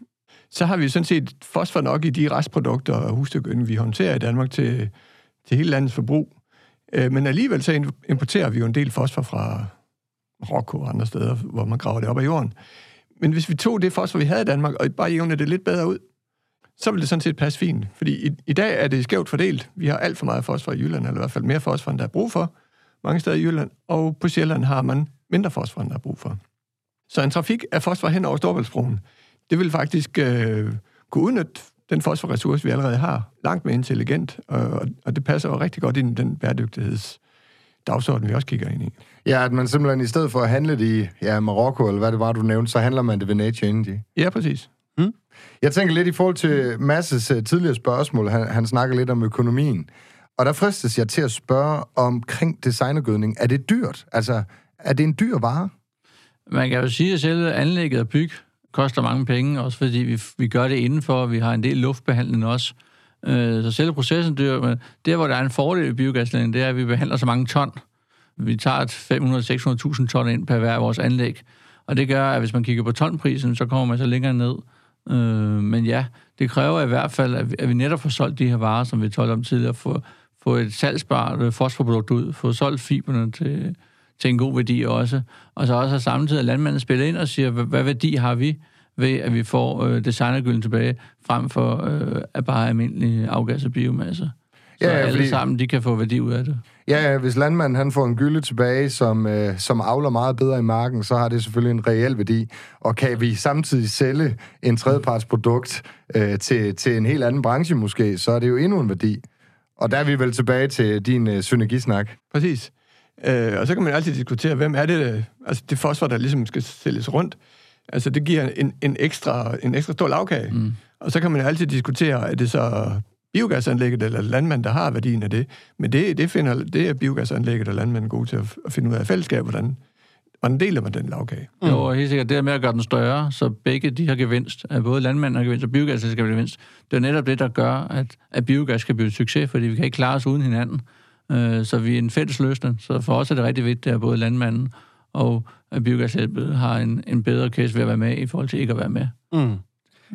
så 0.50 0.66
har 0.66 0.76
vi 0.76 0.88
sådan 0.88 1.04
set 1.04 1.36
fosfor 1.42 1.80
nok 1.80 2.04
i 2.04 2.10
de 2.10 2.28
restprodukter 2.28 2.94
og 2.94 3.14
husdyrgødning, 3.14 3.68
vi 3.68 3.74
håndterer 3.74 4.14
i 4.14 4.18
Danmark 4.18 4.50
til, 4.50 4.90
til 5.48 5.56
hele 5.56 5.70
landets 5.70 5.94
forbrug. 5.94 6.36
Øh, 6.92 7.12
men 7.12 7.26
alligevel 7.26 7.62
så 7.62 7.90
importerer 8.08 8.50
vi 8.50 8.58
jo 8.58 8.66
en 8.66 8.74
del 8.74 8.90
fosfor 8.90 9.22
fra 9.22 9.66
Marokko 10.40 10.80
og 10.80 10.88
andre 10.88 11.06
steder, 11.06 11.34
hvor 11.34 11.64
man 11.64 11.78
graver 11.78 12.00
det 12.00 12.08
op 12.08 12.18
af 12.18 12.24
jorden. 12.24 12.52
Men 13.20 13.32
hvis 13.32 13.48
vi 13.48 13.54
tog 13.54 13.82
det 13.82 13.92
fosfor, 13.92 14.18
vi 14.18 14.24
havde 14.24 14.42
i 14.42 14.44
Danmark, 14.44 14.74
og 14.74 14.86
bare 14.96 15.10
jævnede 15.10 15.36
det 15.36 15.48
lidt 15.48 15.64
bedre 15.64 15.86
ud, 15.86 15.98
så 16.78 16.90
vil 16.90 17.00
det 17.00 17.08
sådan 17.08 17.20
set 17.20 17.36
passe 17.36 17.58
fint. 17.58 17.86
Fordi 17.94 18.26
i, 18.26 18.30
i 18.46 18.52
dag 18.52 18.84
er 18.84 18.88
det 18.88 19.04
skævt 19.04 19.28
fordelt. 19.28 19.70
Vi 19.76 19.86
har 19.86 19.96
alt 19.96 20.18
for 20.18 20.24
meget 20.24 20.44
fosfor 20.44 20.72
i 20.72 20.78
Jylland, 20.78 21.06
eller 21.06 21.16
i 21.16 21.18
hvert 21.18 21.30
fald 21.30 21.44
mere 21.44 21.60
fosfor, 21.60 21.90
end 21.90 21.98
der 21.98 22.04
er 22.04 22.08
brug 22.08 22.32
for 22.32 22.54
mange 23.04 23.20
steder 23.20 23.36
i 23.36 23.42
Jylland, 23.42 23.70
og 23.88 24.16
på 24.20 24.28
Sjælland 24.28 24.64
har 24.64 24.82
man 24.82 25.08
mindre 25.30 25.50
fosfor, 25.50 25.80
end 25.80 25.90
der 25.90 25.96
er 25.96 26.00
brug 26.00 26.18
for. 26.18 26.36
Så 27.08 27.22
en 27.22 27.30
trafik 27.30 27.64
af 27.72 27.82
fosfor 27.82 28.08
hen 28.08 28.24
over 28.24 28.36
Storbæltsbroen, 28.36 29.00
det 29.50 29.58
vil 29.58 29.70
faktisk 29.70 30.18
øh, 30.18 30.72
kunne 31.10 31.24
udnytte 31.24 31.60
den 31.90 32.02
fosforressource, 32.02 32.64
vi 32.64 32.70
allerede 32.70 32.96
har, 32.96 33.30
langt 33.44 33.64
mere 33.64 33.74
intelligent, 33.74 34.40
og, 34.48 34.86
og 35.04 35.16
det 35.16 35.24
passer 35.24 35.48
jo 35.48 35.60
rigtig 35.60 35.82
godt 35.82 35.96
ind 35.96 36.10
i 36.10 36.22
den 36.22 36.36
bæredygtigheds 36.36 37.20
dagsorden, 37.86 38.28
vi 38.28 38.34
også 38.34 38.46
kigger 38.46 38.68
ind 38.68 38.82
i. 38.82 38.88
Ja, 39.26 39.44
at 39.44 39.52
man 39.52 39.68
simpelthen 39.68 40.00
i 40.00 40.06
stedet 40.06 40.32
for 40.32 40.40
at 40.40 40.48
handle 40.48 40.78
det 40.78 40.84
i 40.84 41.08
ja, 41.22 41.40
Marokko, 41.40 41.88
eller 41.88 41.98
hvad 41.98 42.12
det 42.12 42.20
var, 42.20 42.32
du 42.32 42.42
nævnte, 42.42 42.72
så 42.72 42.78
handler 42.78 43.02
man 43.02 43.18
det 43.18 43.28
ved 43.28 43.34
Nature 43.34 43.70
Energy. 43.70 43.98
Ja, 44.16 44.30
præcis. 44.30 44.70
Mm. 44.98 45.12
Jeg 45.62 45.72
tænker 45.72 45.94
lidt 45.94 46.08
i 46.08 46.12
forhold 46.12 46.34
til 46.34 46.80
Masses 46.80 47.30
uh, 47.30 47.42
tidligere 47.44 47.74
spørgsmål. 47.74 48.28
Han, 48.28 48.46
han 48.46 48.66
snakker 48.66 48.96
lidt 48.96 49.10
om 49.10 49.22
økonomien. 49.22 49.90
Og 50.38 50.46
der 50.46 50.52
fristes 50.52 50.98
jeg 50.98 51.08
til 51.08 51.22
at 51.22 51.30
spørge 51.30 51.84
omkring 51.96 52.64
designergødning. 52.64 53.36
Er 53.38 53.46
det 53.46 53.70
dyrt? 53.70 54.06
Altså, 54.12 54.42
er 54.78 54.92
det 54.92 55.04
en 55.04 55.16
dyr 55.20 55.38
vare? 55.38 55.68
Man 56.50 56.70
kan 56.70 56.80
jo 56.80 56.88
sige, 56.88 57.12
at 57.12 57.20
selve 57.20 57.52
anlægget 57.52 58.00
og 58.00 58.08
byg 58.08 58.30
koster 58.72 59.02
mange 59.02 59.26
penge, 59.26 59.60
også 59.60 59.78
fordi 59.78 59.98
vi, 59.98 60.22
vi 60.38 60.48
gør 60.48 60.68
det 60.68 60.76
indenfor, 60.76 61.14
og 61.14 61.32
vi 61.32 61.38
har 61.38 61.54
en 61.54 61.62
del 61.62 61.76
luftbehandling 61.76 62.46
også. 62.46 62.74
Øh, 63.26 63.62
så 63.62 63.70
selve 63.70 63.94
processen 63.94 64.38
dyr, 64.38 64.60
men 64.60 64.80
der, 65.04 65.16
hvor 65.16 65.26
der 65.26 65.34
er 65.34 65.42
en 65.42 65.50
fordel 65.50 65.88
i 65.88 65.92
biogaslægning, 65.92 66.54
det 66.54 66.62
er, 66.62 66.68
at 66.68 66.76
vi 66.76 66.84
behandler 66.84 67.16
så 67.16 67.26
mange 67.26 67.46
ton. 67.46 67.72
Vi 68.36 68.56
tager 68.56 69.96
500-600.000 70.00 70.06
ton 70.06 70.28
ind 70.28 70.46
per 70.46 70.58
hver 70.58 70.72
af 70.72 70.80
vores 70.80 70.98
anlæg. 70.98 71.40
Og 71.86 71.96
det 71.96 72.08
gør, 72.08 72.30
at 72.30 72.40
hvis 72.40 72.52
man 72.52 72.64
kigger 72.64 72.82
på 72.82 72.92
tonprisen, 72.92 73.56
så 73.56 73.66
kommer 73.66 73.84
man 73.84 73.98
så 73.98 74.06
længere 74.06 74.34
ned. 74.34 74.54
Øh, 75.10 75.62
men 75.62 75.84
ja, 75.84 76.04
det 76.38 76.50
kræver 76.50 76.80
i 76.80 76.86
hvert 76.86 77.10
fald, 77.10 77.34
at 77.34 77.50
vi, 77.50 77.54
at 77.58 77.68
vi 77.68 77.74
netop 77.74 78.00
får 78.00 78.08
solgt 78.08 78.38
de 78.38 78.48
her 78.48 78.56
varer, 78.56 78.84
som 78.84 79.02
vi 79.02 79.08
talte 79.08 79.32
om 79.32 79.44
tidligere, 79.44 79.74
få, 79.74 80.02
få 80.42 80.54
et 80.54 80.74
salgsbart 80.74 81.42
øh, 81.42 81.52
fosforprodukt 81.52 82.10
ud, 82.10 82.32
få 82.32 82.52
solgt 82.52 82.80
fiberne 82.80 83.30
til, 83.32 83.76
til 84.18 84.30
en 84.30 84.38
god 84.38 84.54
værdi 84.54 84.82
også, 84.82 85.20
og 85.54 85.66
så 85.66 85.74
også 85.74 85.98
samtidig, 85.98 86.38
at 86.38 86.44
landmanden 86.44 86.80
spiller 86.80 87.06
ind 87.06 87.16
og 87.16 87.28
siger, 87.28 87.50
hvad, 87.50 87.64
hvad 87.64 87.82
værdi 87.82 88.14
har 88.14 88.34
vi 88.34 88.58
ved, 88.96 89.14
at 89.14 89.34
vi 89.34 89.42
får 89.42 89.84
øh, 89.84 90.04
designergylden 90.04 90.62
tilbage, 90.62 90.96
frem 91.26 91.48
for 91.48 91.84
øh, 91.84 92.22
at 92.34 92.44
bare 92.44 92.68
almindelig 92.68 93.28
afgas 93.28 93.64
og 93.64 93.72
biomasse. 93.72 94.30
Så 94.80 94.88
ja, 94.88 94.90
alle 94.90 95.12
fordi... 95.12 95.28
sammen, 95.28 95.58
de 95.58 95.66
kan 95.66 95.82
få 95.82 95.94
værdi 95.94 96.20
ud 96.20 96.32
af 96.32 96.44
det. 96.44 96.58
Ja, 96.88 97.10
ja, 97.10 97.18
hvis 97.18 97.36
landmanden 97.36 97.76
han 97.76 97.92
får 97.92 98.06
en 98.06 98.16
gylde 98.16 98.40
tilbage, 98.40 98.90
som, 98.90 99.26
øh, 99.26 99.58
som 99.58 99.80
avler 99.80 100.10
meget 100.10 100.36
bedre 100.36 100.58
i 100.58 100.62
marken, 100.62 101.04
så 101.04 101.16
har 101.16 101.28
det 101.28 101.44
selvfølgelig 101.44 101.70
en 101.70 101.86
reel 101.86 102.18
værdi. 102.18 102.50
Og 102.80 102.96
kan 102.96 103.20
vi 103.20 103.34
samtidig 103.34 103.90
sælge 103.90 104.36
en 104.62 104.76
tredjepartsprodukt 104.76 105.82
øh, 106.14 106.38
til, 106.38 106.76
til 106.76 106.96
en 106.96 107.06
helt 107.06 107.24
anden 107.24 107.42
branche 107.42 107.74
måske, 107.74 108.18
så 108.18 108.32
er 108.32 108.38
det 108.38 108.48
jo 108.48 108.56
endnu 108.56 108.80
en 108.80 108.88
værdi. 108.88 109.20
Og 109.78 109.90
der 109.90 109.96
er 109.96 110.04
vi 110.04 110.18
vel 110.18 110.32
tilbage 110.32 110.68
til 110.68 111.02
din 111.02 111.26
øh, 111.26 111.42
synergisnak. 111.42 112.10
Præcis. 112.32 112.72
Øh, 113.24 113.60
og 113.60 113.66
så 113.66 113.74
kan 113.74 113.82
man 113.82 113.92
altid 113.92 114.14
diskutere, 114.14 114.54
hvem 114.54 114.74
er 114.74 114.86
det, 114.86 115.14
øh, 115.14 115.22
altså 115.46 115.62
det 115.70 115.78
fosfor, 115.78 116.06
der 116.06 116.18
ligesom 116.18 116.46
skal 116.46 116.62
sælges 116.62 117.12
rundt. 117.12 117.36
Altså 117.92 118.10
det 118.10 118.24
giver 118.24 118.48
en, 118.56 118.72
en, 118.82 118.96
ekstra, 118.98 119.54
en 119.62 119.74
ekstra 119.74 119.92
stor 119.92 120.08
lavkage. 120.08 120.50
Mm. 120.52 120.72
Og 121.00 121.12
så 121.12 121.20
kan 121.20 121.30
man 121.30 121.40
altid 121.40 121.66
diskutere, 121.66 122.30
er 122.30 122.34
det 122.34 122.50
så 122.50 122.92
biogasanlægget 123.32 124.02
eller 124.02 124.20
landmand, 124.20 124.64
der 124.64 124.70
har 124.70 124.90
værdien 124.90 125.22
af 125.22 125.30
det. 125.30 125.46
Men 125.78 125.92
det, 125.92 126.18
det, 126.18 126.30
finder, 126.30 126.64
det 126.64 126.88
er 126.88 126.94
biogasanlægget 126.94 127.68
og 127.68 127.74
landmanden 127.74 128.08
gode 128.08 128.28
til 128.28 128.36
at, 128.36 128.56
at 128.66 128.72
finde 128.72 128.90
ud 128.90 128.94
af 128.94 129.06
fællesskab, 129.06 129.42
hvordan 129.42 129.76
hvordan 130.40 130.60
deler 130.60 130.80
man 130.80 130.92
den 130.92 131.08
lavkage? 131.08 131.48
Mm. 131.62 131.68
Jo, 131.68 131.92
helt 131.92 132.08
sikkert. 132.08 132.28
Det 132.28 132.36
er 132.36 132.42
med 132.42 132.52
at 132.52 132.60
gøre 132.60 132.72
den 132.72 132.82
større, 132.82 133.32
så 133.32 133.48
begge 133.48 133.90
de 133.90 134.08
har 134.08 134.14
gevinst. 134.14 134.66
At 134.70 134.82
både 134.82 135.00
landmanden 135.00 135.36
har 135.36 135.44
gevinst 135.44 135.64
og 135.64 135.72
biogasselskabet 135.72 136.28
har 136.28 136.34
gevinst. 136.34 136.56
Det 136.90 136.96
er 136.96 137.00
netop 137.00 137.26
det, 137.26 137.38
der 137.38 137.48
gør, 137.48 137.72
at, 137.72 138.16
at 138.30 138.44
biogas 138.46 138.84
kan 138.84 138.96
blive 138.96 139.06
en 139.06 139.12
succes, 139.12 139.50
fordi 139.50 139.66
vi 139.66 139.74
kan 139.74 139.84
ikke 139.84 139.94
klare 139.94 140.14
os 140.14 140.26
uden 140.26 140.42
hinanden. 140.42 140.80
Øh, 141.32 141.64
så 141.64 141.78
vi 141.78 141.94
er 141.94 141.98
en 141.98 142.10
fælles 142.10 142.40
løsning. 142.40 142.76
Så 142.80 143.00
for 143.00 143.14
os 143.14 143.30
er 143.30 143.34
det 143.34 143.44
rigtig 143.44 143.64
vigtigt, 143.64 143.94
at 143.94 144.00
både 144.00 144.16
landmanden 144.16 144.68
og 145.12 145.44
biogasselskabet 145.84 146.56
har 146.56 146.78
en, 146.78 147.04
en 147.06 147.22
bedre 147.22 147.48
case 147.48 147.74
ved 147.74 147.82
at 147.82 147.88
være 147.88 147.96
med, 147.96 148.18
i 148.18 148.26
forhold 148.26 148.48
til 148.48 148.60
ikke 148.60 148.72
at 148.72 148.78
være 148.78 148.88
med. 148.88 149.06
Mm. 149.32 149.56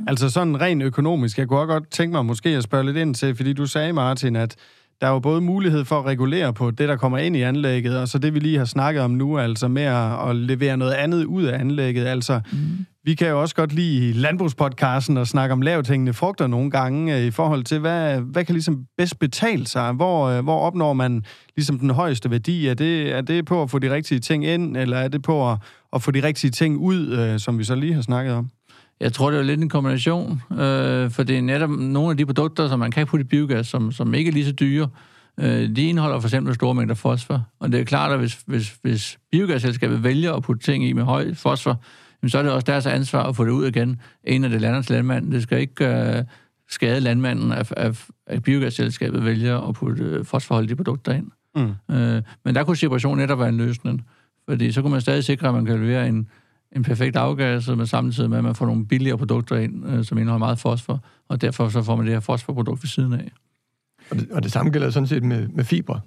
Altså 0.08 0.30
sådan 0.30 0.62
rent 0.62 0.84
økonomisk, 0.84 1.38
jeg 1.38 1.48
kunne 1.48 1.60
også 1.60 1.74
godt 1.74 1.92
tænke 1.92 2.12
mig 2.12 2.26
måske 2.26 2.50
at 2.50 2.64
spørge 2.64 2.86
lidt 2.86 2.98
ind 2.98 3.16
til, 3.16 3.36
fordi 3.36 3.54
du 3.54 3.66
sagde, 3.66 3.94
Martin, 3.94 4.36
at 4.36 4.56
der 5.02 5.08
er 5.10 5.14
jo 5.14 5.20
både 5.20 5.42
mulighed 5.42 5.86
for 5.86 6.00
at 6.00 6.06
regulere 6.06 6.54
på 6.54 6.72
det, 6.72 6.90
der 6.90 6.96
kommer 6.96 7.18
ind 7.18 7.36
i 7.36 7.42
anlægget, 7.42 7.98
og 7.98 8.08
så 8.08 8.20
det, 8.20 8.34
vi 8.34 8.40
lige 8.40 8.58
har 8.58 8.66
snakket 8.66 9.04
om 9.04 9.12
nu, 9.12 9.38
altså 9.38 9.68
med 9.68 9.84
at, 9.84 10.30
at 10.30 10.36
levere 10.36 10.78
noget 10.78 10.94
andet 10.94 11.26
ud 11.26 11.44
af 11.44 11.60
anlægget. 11.60 12.06
Altså, 12.06 12.42
mm. 12.52 12.58
vi 13.04 13.16
kan 13.16 13.28
jo 13.28 13.42
også 13.42 13.56
godt 13.56 13.74
lide 13.74 14.14
landbrugspodcasten 14.14 15.18
og 15.18 15.28
snakke 15.28 15.54
om 15.54 15.62
lavthængende 15.62 16.14
frugter 16.14 16.48
nogle 16.48 16.72
gange, 16.72 17.18
øh, 17.18 17.24
i 17.24 17.32
forhold 17.32 17.64
til, 17.64 17.80
hvad, 17.80 18.20
hvad 18.20 18.46
kan 18.46 18.54
ligesom 18.54 18.86
bedst 18.98 19.20
betale 19.20 19.68
sig? 19.68 19.92
Hvor, 19.92 20.28
øh, 20.28 20.44
hvor 20.44 20.60
opnår 20.60 20.94
man 20.94 21.24
ligesom 21.56 21.80
den 21.80 21.90
højeste 21.90 22.32
værdi? 22.32 22.68
Er 22.68 22.74
det, 22.74 23.12
er 23.12 23.22
det 23.22 23.46
på 23.46 23.62
at 23.62 23.70
få 23.70 23.80
de 23.80 23.94
rigtige 23.94 24.20
ting 24.20 24.46
ind, 24.46 24.78
eller 24.78 24.98
er 24.98 25.08
det 25.08 25.22
på 25.22 25.52
at, 25.52 25.58
at 25.94 26.02
få 26.02 26.12
de 26.12 26.24
rigtige 26.24 26.52
ting 26.52 26.78
ud, 26.78 27.08
øh, 27.08 27.40
som 27.40 27.60
vi 27.60 27.64
så 27.64 27.76
lige 27.76 27.94
har 27.94 28.02
snakket 28.02 28.34
om? 28.34 28.50
Jeg 29.00 29.14
tror, 29.14 29.32
det 29.32 29.40
er 29.40 29.44
lidt 29.44 29.62
en 29.62 29.70
kombination, 29.70 30.42
øh, 30.52 31.12
for 31.12 31.24
det 31.24 31.38
er 31.38 31.42
netop 31.42 31.70
nogle 31.70 32.12
af 32.12 32.18
de 32.18 32.26
produkter, 32.26 32.68
som 32.68 32.80
man 32.80 32.92
kan 32.92 33.08
putte 33.08 33.22
i 33.22 33.28
biogas, 33.28 33.68
som, 33.68 33.92
som 33.92 34.14
ikke 34.14 34.30
er 34.30 34.34
lige 34.34 34.46
så 34.46 34.52
dyre, 34.52 34.90
øh, 35.40 35.76
de 35.76 35.84
indeholder 35.84 36.20
for 36.20 36.28
eksempel 36.28 36.56
store 36.56 36.76
mængder 36.76 36.96
fosfor. 36.96 37.48
Og 37.60 37.72
det 37.72 37.80
er 37.80 37.84
klart, 37.84 38.12
at 38.12 38.20
hvis, 38.20 38.44
hvis, 38.46 38.78
hvis 38.82 39.20
biogasselskabet 39.32 40.04
vælger 40.04 40.34
at 40.34 40.44
putte 40.44 40.64
ting 40.64 40.86
i 40.86 40.94
med 40.94 41.04
høj 41.04 41.34
fosfor, 41.34 41.84
så 42.28 42.38
er 42.38 42.44
det 42.44 42.52
også 42.52 42.66
deres 42.66 42.86
ansvar 42.86 43.24
at 43.24 43.36
få 43.36 43.46
det 43.46 43.52
ud 43.52 43.68
igen, 43.68 44.02
inden 44.24 44.52
det 44.52 44.62
lander 44.62 44.82
til 44.82 44.96
landmanden. 44.96 45.32
Det 45.32 45.44
skal 45.44 45.60
ikke 45.60 45.88
øh, 45.88 46.24
skade 46.70 47.00
landmanden, 47.00 47.52
at, 47.52 47.74
at, 47.78 48.06
at 48.28 48.44
biogasselskabet 48.44 49.26
vælger 49.26 49.70
at 49.70 49.76
putte 49.76 50.04
øh, 50.04 50.26
fosforholdige 50.26 50.76
produkter 50.76 51.14
ind. 51.14 51.28
Mm. 51.56 51.96
Øh, 51.96 52.22
men 52.46 52.56
der 52.56 52.64
kunne 52.64 52.78
separation 52.78 53.18
netop 53.18 53.40
være 53.40 53.50
en 53.50 53.58
løsning, 53.58 54.06
fordi 54.50 54.72
så 54.72 54.82
kunne 54.82 54.92
man 54.92 55.02
stadig 55.02 55.24
sikre, 55.24 55.48
at 55.48 55.54
man 55.54 55.66
kan 55.66 55.80
levere 55.80 56.08
en, 56.08 56.28
en 56.76 56.84
perfekt 56.84 57.16
afgas, 57.16 57.68
men 57.68 57.88
samtidig 57.88 58.30
med, 58.30 58.38
at 58.38 58.44
man 58.44 58.56
får 58.56 58.66
nogle 58.66 58.86
billigere 58.86 59.18
produkter 59.18 59.56
ind, 59.56 59.88
øh, 59.90 60.06
som 60.06 60.18
indeholder 60.18 60.46
meget 60.46 60.60
fosfor, 60.60 61.04
og 61.30 61.42
derfor 61.42 61.70
så 61.70 61.84
får 61.84 61.96
man 61.96 62.06
det 62.06 62.14
her 62.14 62.20
fosforprodukt 62.20 62.84
ved 62.84 62.88
siden 62.88 63.14
af. 63.14 63.32
Og 64.10 64.16
det, 64.18 64.32
og 64.32 64.44
det 64.44 64.52
samme 64.52 64.72
gælder 64.72 64.90
sådan 64.90 65.08
set 65.08 65.24
med, 65.24 65.48
med 65.48 65.64
fibre. 65.64 66.02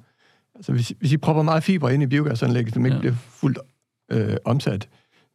Altså 0.55 0.73
hvis, 0.73 0.93
hvis 0.99 1.13
I 1.13 1.17
propper 1.17 1.43
meget 1.43 1.63
fibre 1.63 1.95
ind 1.95 2.03
i 2.03 2.07
biogasanlægget, 2.07 2.75
som 2.75 2.87
ikke 2.87 2.95
ja. 2.95 3.01
bliver 3.01 3.15
fuldt 3.15 3.59
øh, 4.13 4.37
omsat, 4.45 4.89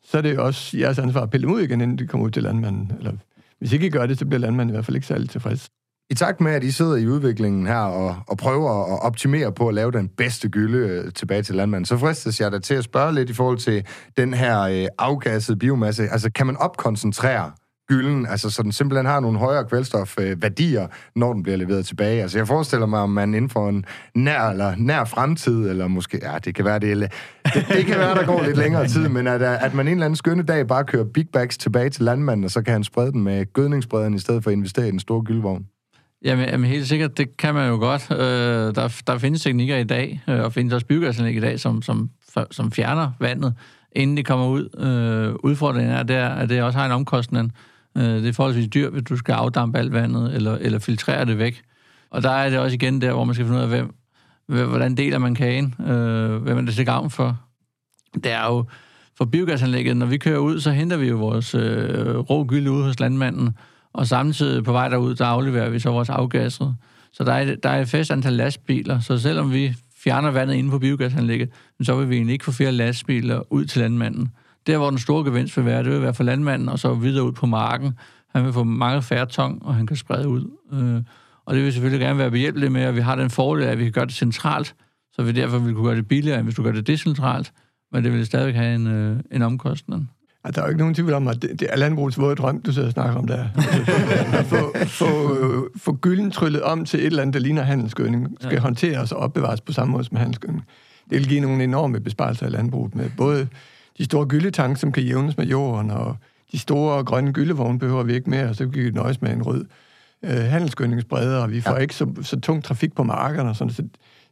så 0.04 0.18
er 0.18 0.22
det 0.22 0.40
også 0.40 0.78
jeres 0.78 1.00
ansvar 1.00 1.22
at 1.22 1.30
pille 1.30 1.48
dem 1.48 1.56
ud 1.56 1.62
igen, 1.62 1.82
inden 1.82 1.98
de 1.98 2.08
kommer 2.08 2.26
ud 2.26 2.32
til 2.32 2.44
landmanden. 2.44 2.92
Eller 2.98 3.14
hvis 3.60 3.74
ikke 3.74 3.88
I 3.88 3.90
gør 3.90 4.06
det, 4.06 4.20
så 4.20 4.26
bliver 4.26 4.40
landmanden 4.40 4.70
i 4.70 4.76
hvert 4.76 4.86
fald 4.86 4.96
ikke 4.96 5.08
særlig 5.08 5.30
tilfreds. 5.30 5.70
I 6.12 6.14
takt 6.14 6.42
med, 6.42 6.52
at 6.52 6.64
I 6.64 6.72
sidder 6.72 6.96
i 6.96 7.08
udviklingen 7.08 7.68
her 7.68 7.80
og, 7.80 8.16
og 8.28 8.38
prøver 8.38 8.94
at 8.94 9.02
optimere 9.02 9.52
på 9.52 9.68
at 9.68 9.74
lave 9.74 9.92
den 9.92 10.08
bedste 10.08 10.50
gylde 10.50 10.78
øh, 10.78 11.14
tilbage 11.14 11.44
til 11.44 11.56
landmanden, 11.56 11.86
så 11.86 11.98
fristes 11.98 12.42
jeg 12.42 12.52
da 12.52 12.60
til 12.60 12.74
at 12.74 12.84
spørge 12.84 13.16
lidt 13.16 13.30
i 13.30 13.34
forhold 13.34 13.58
til 13.58 13.86
den 14.18 14.34
her 14.34 14.62
øh, 14.62 14.88
afgassede 14.98 15.60
biomasse. 15.60 16.04
Altså, 16.04 16.32
kan 16.32 16.46
man 16.46 16.58
opkoncentrere 16.58 17.52
gylden, 17.88 18.26
altså 18.26 18.50
så 18.50 18.64
den 18.64 18.72
simpelthen 18.72 19.06
har 19.06 19.20
nogle 19.20 19.40
højere 19.40 19.66
kvælstofværdier, 19.66 20.88
når 21.16 21.34
den 21.34 21.44
bliver 21.44 21.58
leveret 21.58 21.86
tilbage. 21.86 22.22
Altså 22.22 22.38
jeg 22.38 22.48
forestiller 22.48 22.86
mig, 22.86 23.00
om 23.00 23.10
man 23.10 23.34
inden 23.34 23.50
for 23.50 23.70
en 23.70 23.86
nær 24.16 24.50
eller 24.50 24.76
nær 24.78 25.04
fremtid, 25.04 25.70
eller 25.70 25.88
måske, 25.88 26.20
ja, 26.24 26.38
det 26.38 26.56
kan 26.56 26.66
være, 26.66 26.80
det, 26.80 26.98
det, 27.00 27.66
det 27.68 27.86
kan 27.86 27.98
være, 27.98 28.16
der 28.16 28.26
går 28.26 28.44
lidt 28.44 28.58
længere 28.58 28.88
tid, 28.88 29.10
men 29.10 29.28
at, 29.28 29.42
øh, 29.42 29.64
at 29.64 29.74
man 29.74 29.88
en 29.88 29.94
eller 29.94 30.06
anden 30.06 30.16
skønne 30.16 30.44
dag 30.44 30.68
bare 30.68 30.84
kører 30.84 31.06
big 31.14 31.26
bags 31.34 31.58
tilbage 31.58 31.90
til 31.90 32.04
landmanden, 32.04 32.44
og 32.44 32.52
så 32.52 32.62
kan 32.62 32.74
han 32.74 32.84
sprede 32.84 33.12
den 33.12 33.24
med 33.24 33.54
gødningssprederen, 33.54 34.14
i 34.14 34.20
stedet 34.20 34.44
for 34.44 34.50
at 34.50 34.56
investere 34.56 34.88
i 34.88 34.92
den 34.92 35.00
store 35.00 35.24
gyldvogn. 35.24 35.66
Jamen, 36.26 36.50
jamen 36.50 36.70
helt 36.70 36.88
sikkert, 36.88 37.18
det 37.18 37.38
kan 37.38 37.54
man 37.54 37.70
jo 37.70 37.76
godt. 37.76 38.12
Øh, 38.12 38.76
der, 38.76 39.02
der 39.08 39.18
findes 39.18 39.42
teknikker 39.42 39.78
i 39.78 39.84
dag, 39.84 40.22
øh, 40.28 40.40
og 40.40 40.54
findes 40.54 40.74
også 40.74 40.86
byggeanlæg 40.86 41.36
i 41.36 41.40
dag, 41.40 41.60
som, 41.60 41.82
som, 41.82 42.10
som 42.52 42.72
fjerner 42.72 43.12
vandet, 43.20 43.54
inden 43.92 44.18
det 44.18 44.26
kommer 44.26 44.48
ud. 44.48 44.70
Øh, 44.78 45.36
udfordringen 45.44 45.94
er, 45.94 46.04
der, 46.04 46.30
at 46.30 46.50
det 46.50 46.64
også 46.64 46.80
har 46.80 46.86
en 46.86 46.92
omkostning. 46.92 47.52
Øh, 47.98 48.04
det 48.04 48.28
er 48.28 48.34
forholdsvis 48.34 48.68
dyrt, 48.68 48.92
hvis 48.92 49.04
du 49.04 49.18
skal 49.18 49.34
afdampe 49.34 49.78
alt 49.78 49.94
vandet, 49.94 50.36
eller, 50.36 50.56
eller 50.56 50.80
filtrere 50.80 51.26
det 51.26 51.38
væk. 51.38 51.62
Og 52.10 52.24
der 52.24 52.32
er 52.32 52.50
det 52.50 52.60
også 52.60 52.76
igen 52.76 53.02
der, 53.02 53.14
hvor 53.14 53.24
man 53.24 53.36
skal 53.36 53.46
finde 53.46 53.58
ud 53.58 53.64
af, 53.64 53.70
hvem, 53.70 53.90
hvordan 54.70 54.96
deler 54.96 55.18
man 55.18 55.36
kagen, 55.36 55.76
øh, 55.80 56.36
hvem 56.36 56.58
er 56.58 56.62
det 56.62 56.76
til 56.76 56.86
gavn 56.86 57.10
for. 57.10 57.40
Det 58.14 58.32
er 58.32 58.46
jo 58.46 58.66
for 59.18 59.26
biogasanlægget, 59.26 59.98
når 59.98 60.06
vi 60.06 60.18
kører 60.18 60.40
ud, 60.40 60.60
så 60.60 60.72
henter 60.72 60.98
vi 60.98 61.08
jo 61.08 61.18
vores 61.18 61.56
øh, 61.56 62.18
rå 62.18 62.44
gylde 62.44 62.72
ud 62.72 62.84
hos 62.84 63.00
landmanden, 63.00 63.58
og 63.94 64.08
samtidig 64.08 64.64
på 64.64 64.72
vej 64.72 64.90
derud, 64.90 65.16
der 65.16 65.26
afleverer 65.26 65.70
vi 65.70 65.80
så 65.80 65.92
vores 65.92 66.10
afgasset. 66.10 66.76
Så 67.14 67.24
der 67.24 67.34
er, 67.34 67.56
der 67.56 67.70
er 67.70 67.82
et 67.82 67.88
fast 67.88 68.12
antal 68.12 68.34
lastbiler, 68.34 69.00
så 69.00 69.18
selvom 69.18 69.54
vi 69.54 69.76
fjerner 70.04 70.32
vandet 70.32 70.56
inde 70.56 70.70
på 70.70 70.80
biogasanlægget, 70.80 71.50
så 71.82 71.96
vil 71.96 72.10
vi 72.10 72.16
egentlig 72.16 72.34
ikke 72.34 72.46
få 72.46 72.52
flere 72.52 72.72
lastbiler 72.72 73.54
ud 73.54 73.66
til 73.66 73.82
landmanden. 73.82 74.32
Der, 74.68 74.78
hvor 74.78 74.90
den 74.90 75.00
store 75.00 75.24
gevinst 75.24 75.58
vil 75.58 75.66
være, 75.66 75.84
det 75.84 75.92
vil 75.92 76.02
være 76.02 76.14
for 76.14 76.24
landmanden, 76.24 76.70
og 76.70 76.80
så 76.80 76.94
videre 76.94 77.24
ud 77.24 77.32
på 77.32 77.46
marken. 77.46 77.94
Han 78.36 78.46
vil 78.46 78.54
få 78.54 78.64
mange 78.64 79.02
færre 79.02 79.26
tong, 79.26 79.66
og 79.66 79.76
han 79.76 79.88
kan 79.88 79.98
sprede 79.98 80.28
ud. 80.28 80.52
Øh, 80.74 81.04
og 81.46 81.56
det 81.56 81.64
vil 81.64 81.74
selvfølgelig 81.74 82.06
gerne 82.06 82.20
være 82.20 82.32
behjælpeligt 82.32 82.72
med, 82.72 82.82
at 82.82 82.96
vi 82.96 83.02
har 83.02 83.16
den 83.16 83.30
fordel, 83.30 83.64
at 83.64 83.80
vi 83.80 83.84
kan 83.84 83.92
gøre 83.92 84.06
det 84.06 84.14
centralt, 84.14 84.76
så 85.12 85.24
vi 85.24 85.32
derfor 85.32 85.60
vil 85.60 85.74
kunne 85.74 85.86
gøre 85.86 85.96
det 85.96 86.08
billigere, 86.08 86.38
end 86.38 86.46
hvis 86.46 86.56
du 86.56 86.64
gør 86.64 86.72
det 86.72 86.88
decentralt, 86.88 87.54
men 87.92 88.04
det 88.04 88.14
vil 88.14 88.26
stadig 88.26 88.56
have 88.56 88.76
en, 88.76 88.88
øh, 88.88 89.20
en 89.32 89.42
omkostning. 89.42 90.10
Ja, 90.46 90.52
der 90.52 90.62
er 90.62 90.66
jo 90.66 90.70
ikke 90.70 90.80
nogen 90.80 90.94
tvivl 90.94 91.14
om, 91.14 91.28
at 91.28 91.42
det, 91.42 91.60
det 91.60 91.68
er 91.72 91.78
landbrugets 91.78 92.20
våde 92.20 92.36
drøm, 92.36 92.62
du 92.62 92.72
sidder 92.72 92.88
og 92.88 92.94
snakker 92.94 93.16
om 93.16 93.28
der. 93.28 93.46
at 94.40 94.46
få, 94.46 94.74
få, 94.86 95.70
få 95.76 95.94
gylden 95.94 96.32
tryllet 96.32 96.62
om 96.62 96.86
til 96.86 97.00
et 97.00 97.06
eller 97.06 97.22
andet, 97.22 97.34
der 97.34 97.40
ligner 97.40 97.62
handelsgødning, 97.62 98.38
skal 98.40 98.54
ja. 98.54 98.60
håndteres 98.60 99.12
og 99.12 99.20
opbevares 99.20 99.62
på 99.62 99.74
samme 99.74 99.92
måde 99.92 100.04
som 100.04 100.18
handelsgødning. 100.18 100.66
Det 101.10 101.20
vil 101.20 101.28
give 101.28 101.40
nogle 101.40 101.64
enorme 101.64 102.00
besparelser 102.00 102.48
i 102.48 102.50
landbruget 102.50 102.96
med 102.96 103.10
både 103.18 103.48
de 103.98 104.06
store 104.06 104.26
gyldetank, 104.26 104.78
som 104.78 104.92
kan 104.92 105.04
jævnes 105.04 105.38
med 105.38 105.46
jorden, 105.46 105.92
og 105.92 106.16
de 106.52 106.60
store 106.60 107.04
grønne 107.04 107.34
gyldevogne 107.34 107.80
behøver 107.80 108.04
vi 108.04 108.14
ikke 108.14 108.30
mere, 108.30 108.50
og 108.50 108.56
så 108.56 108.64
kan 108.70 108.84
vi 108.84 108.92
nøjes 108.92 109.22
med 109.22 109.32
en 109.32 109.44
rød 109.44 109.66
øh, 110.24 110.38
handelsgødningsbreder, 110.38 111.38
og 111.38 111.52
vi 111.52 111.62
får 111.62 111.74
ja. 111.74 111.78
ikke 111.78 111.96
så, 111.96 112.08
så 112.22 112.40
tung 112.40 112.64
trafik 112.64 112.94
på 112.96 113.04
markerne 113.04 113.50
og 113.50 113.56
sådan, 113.56 113.74
så 113.74 113.84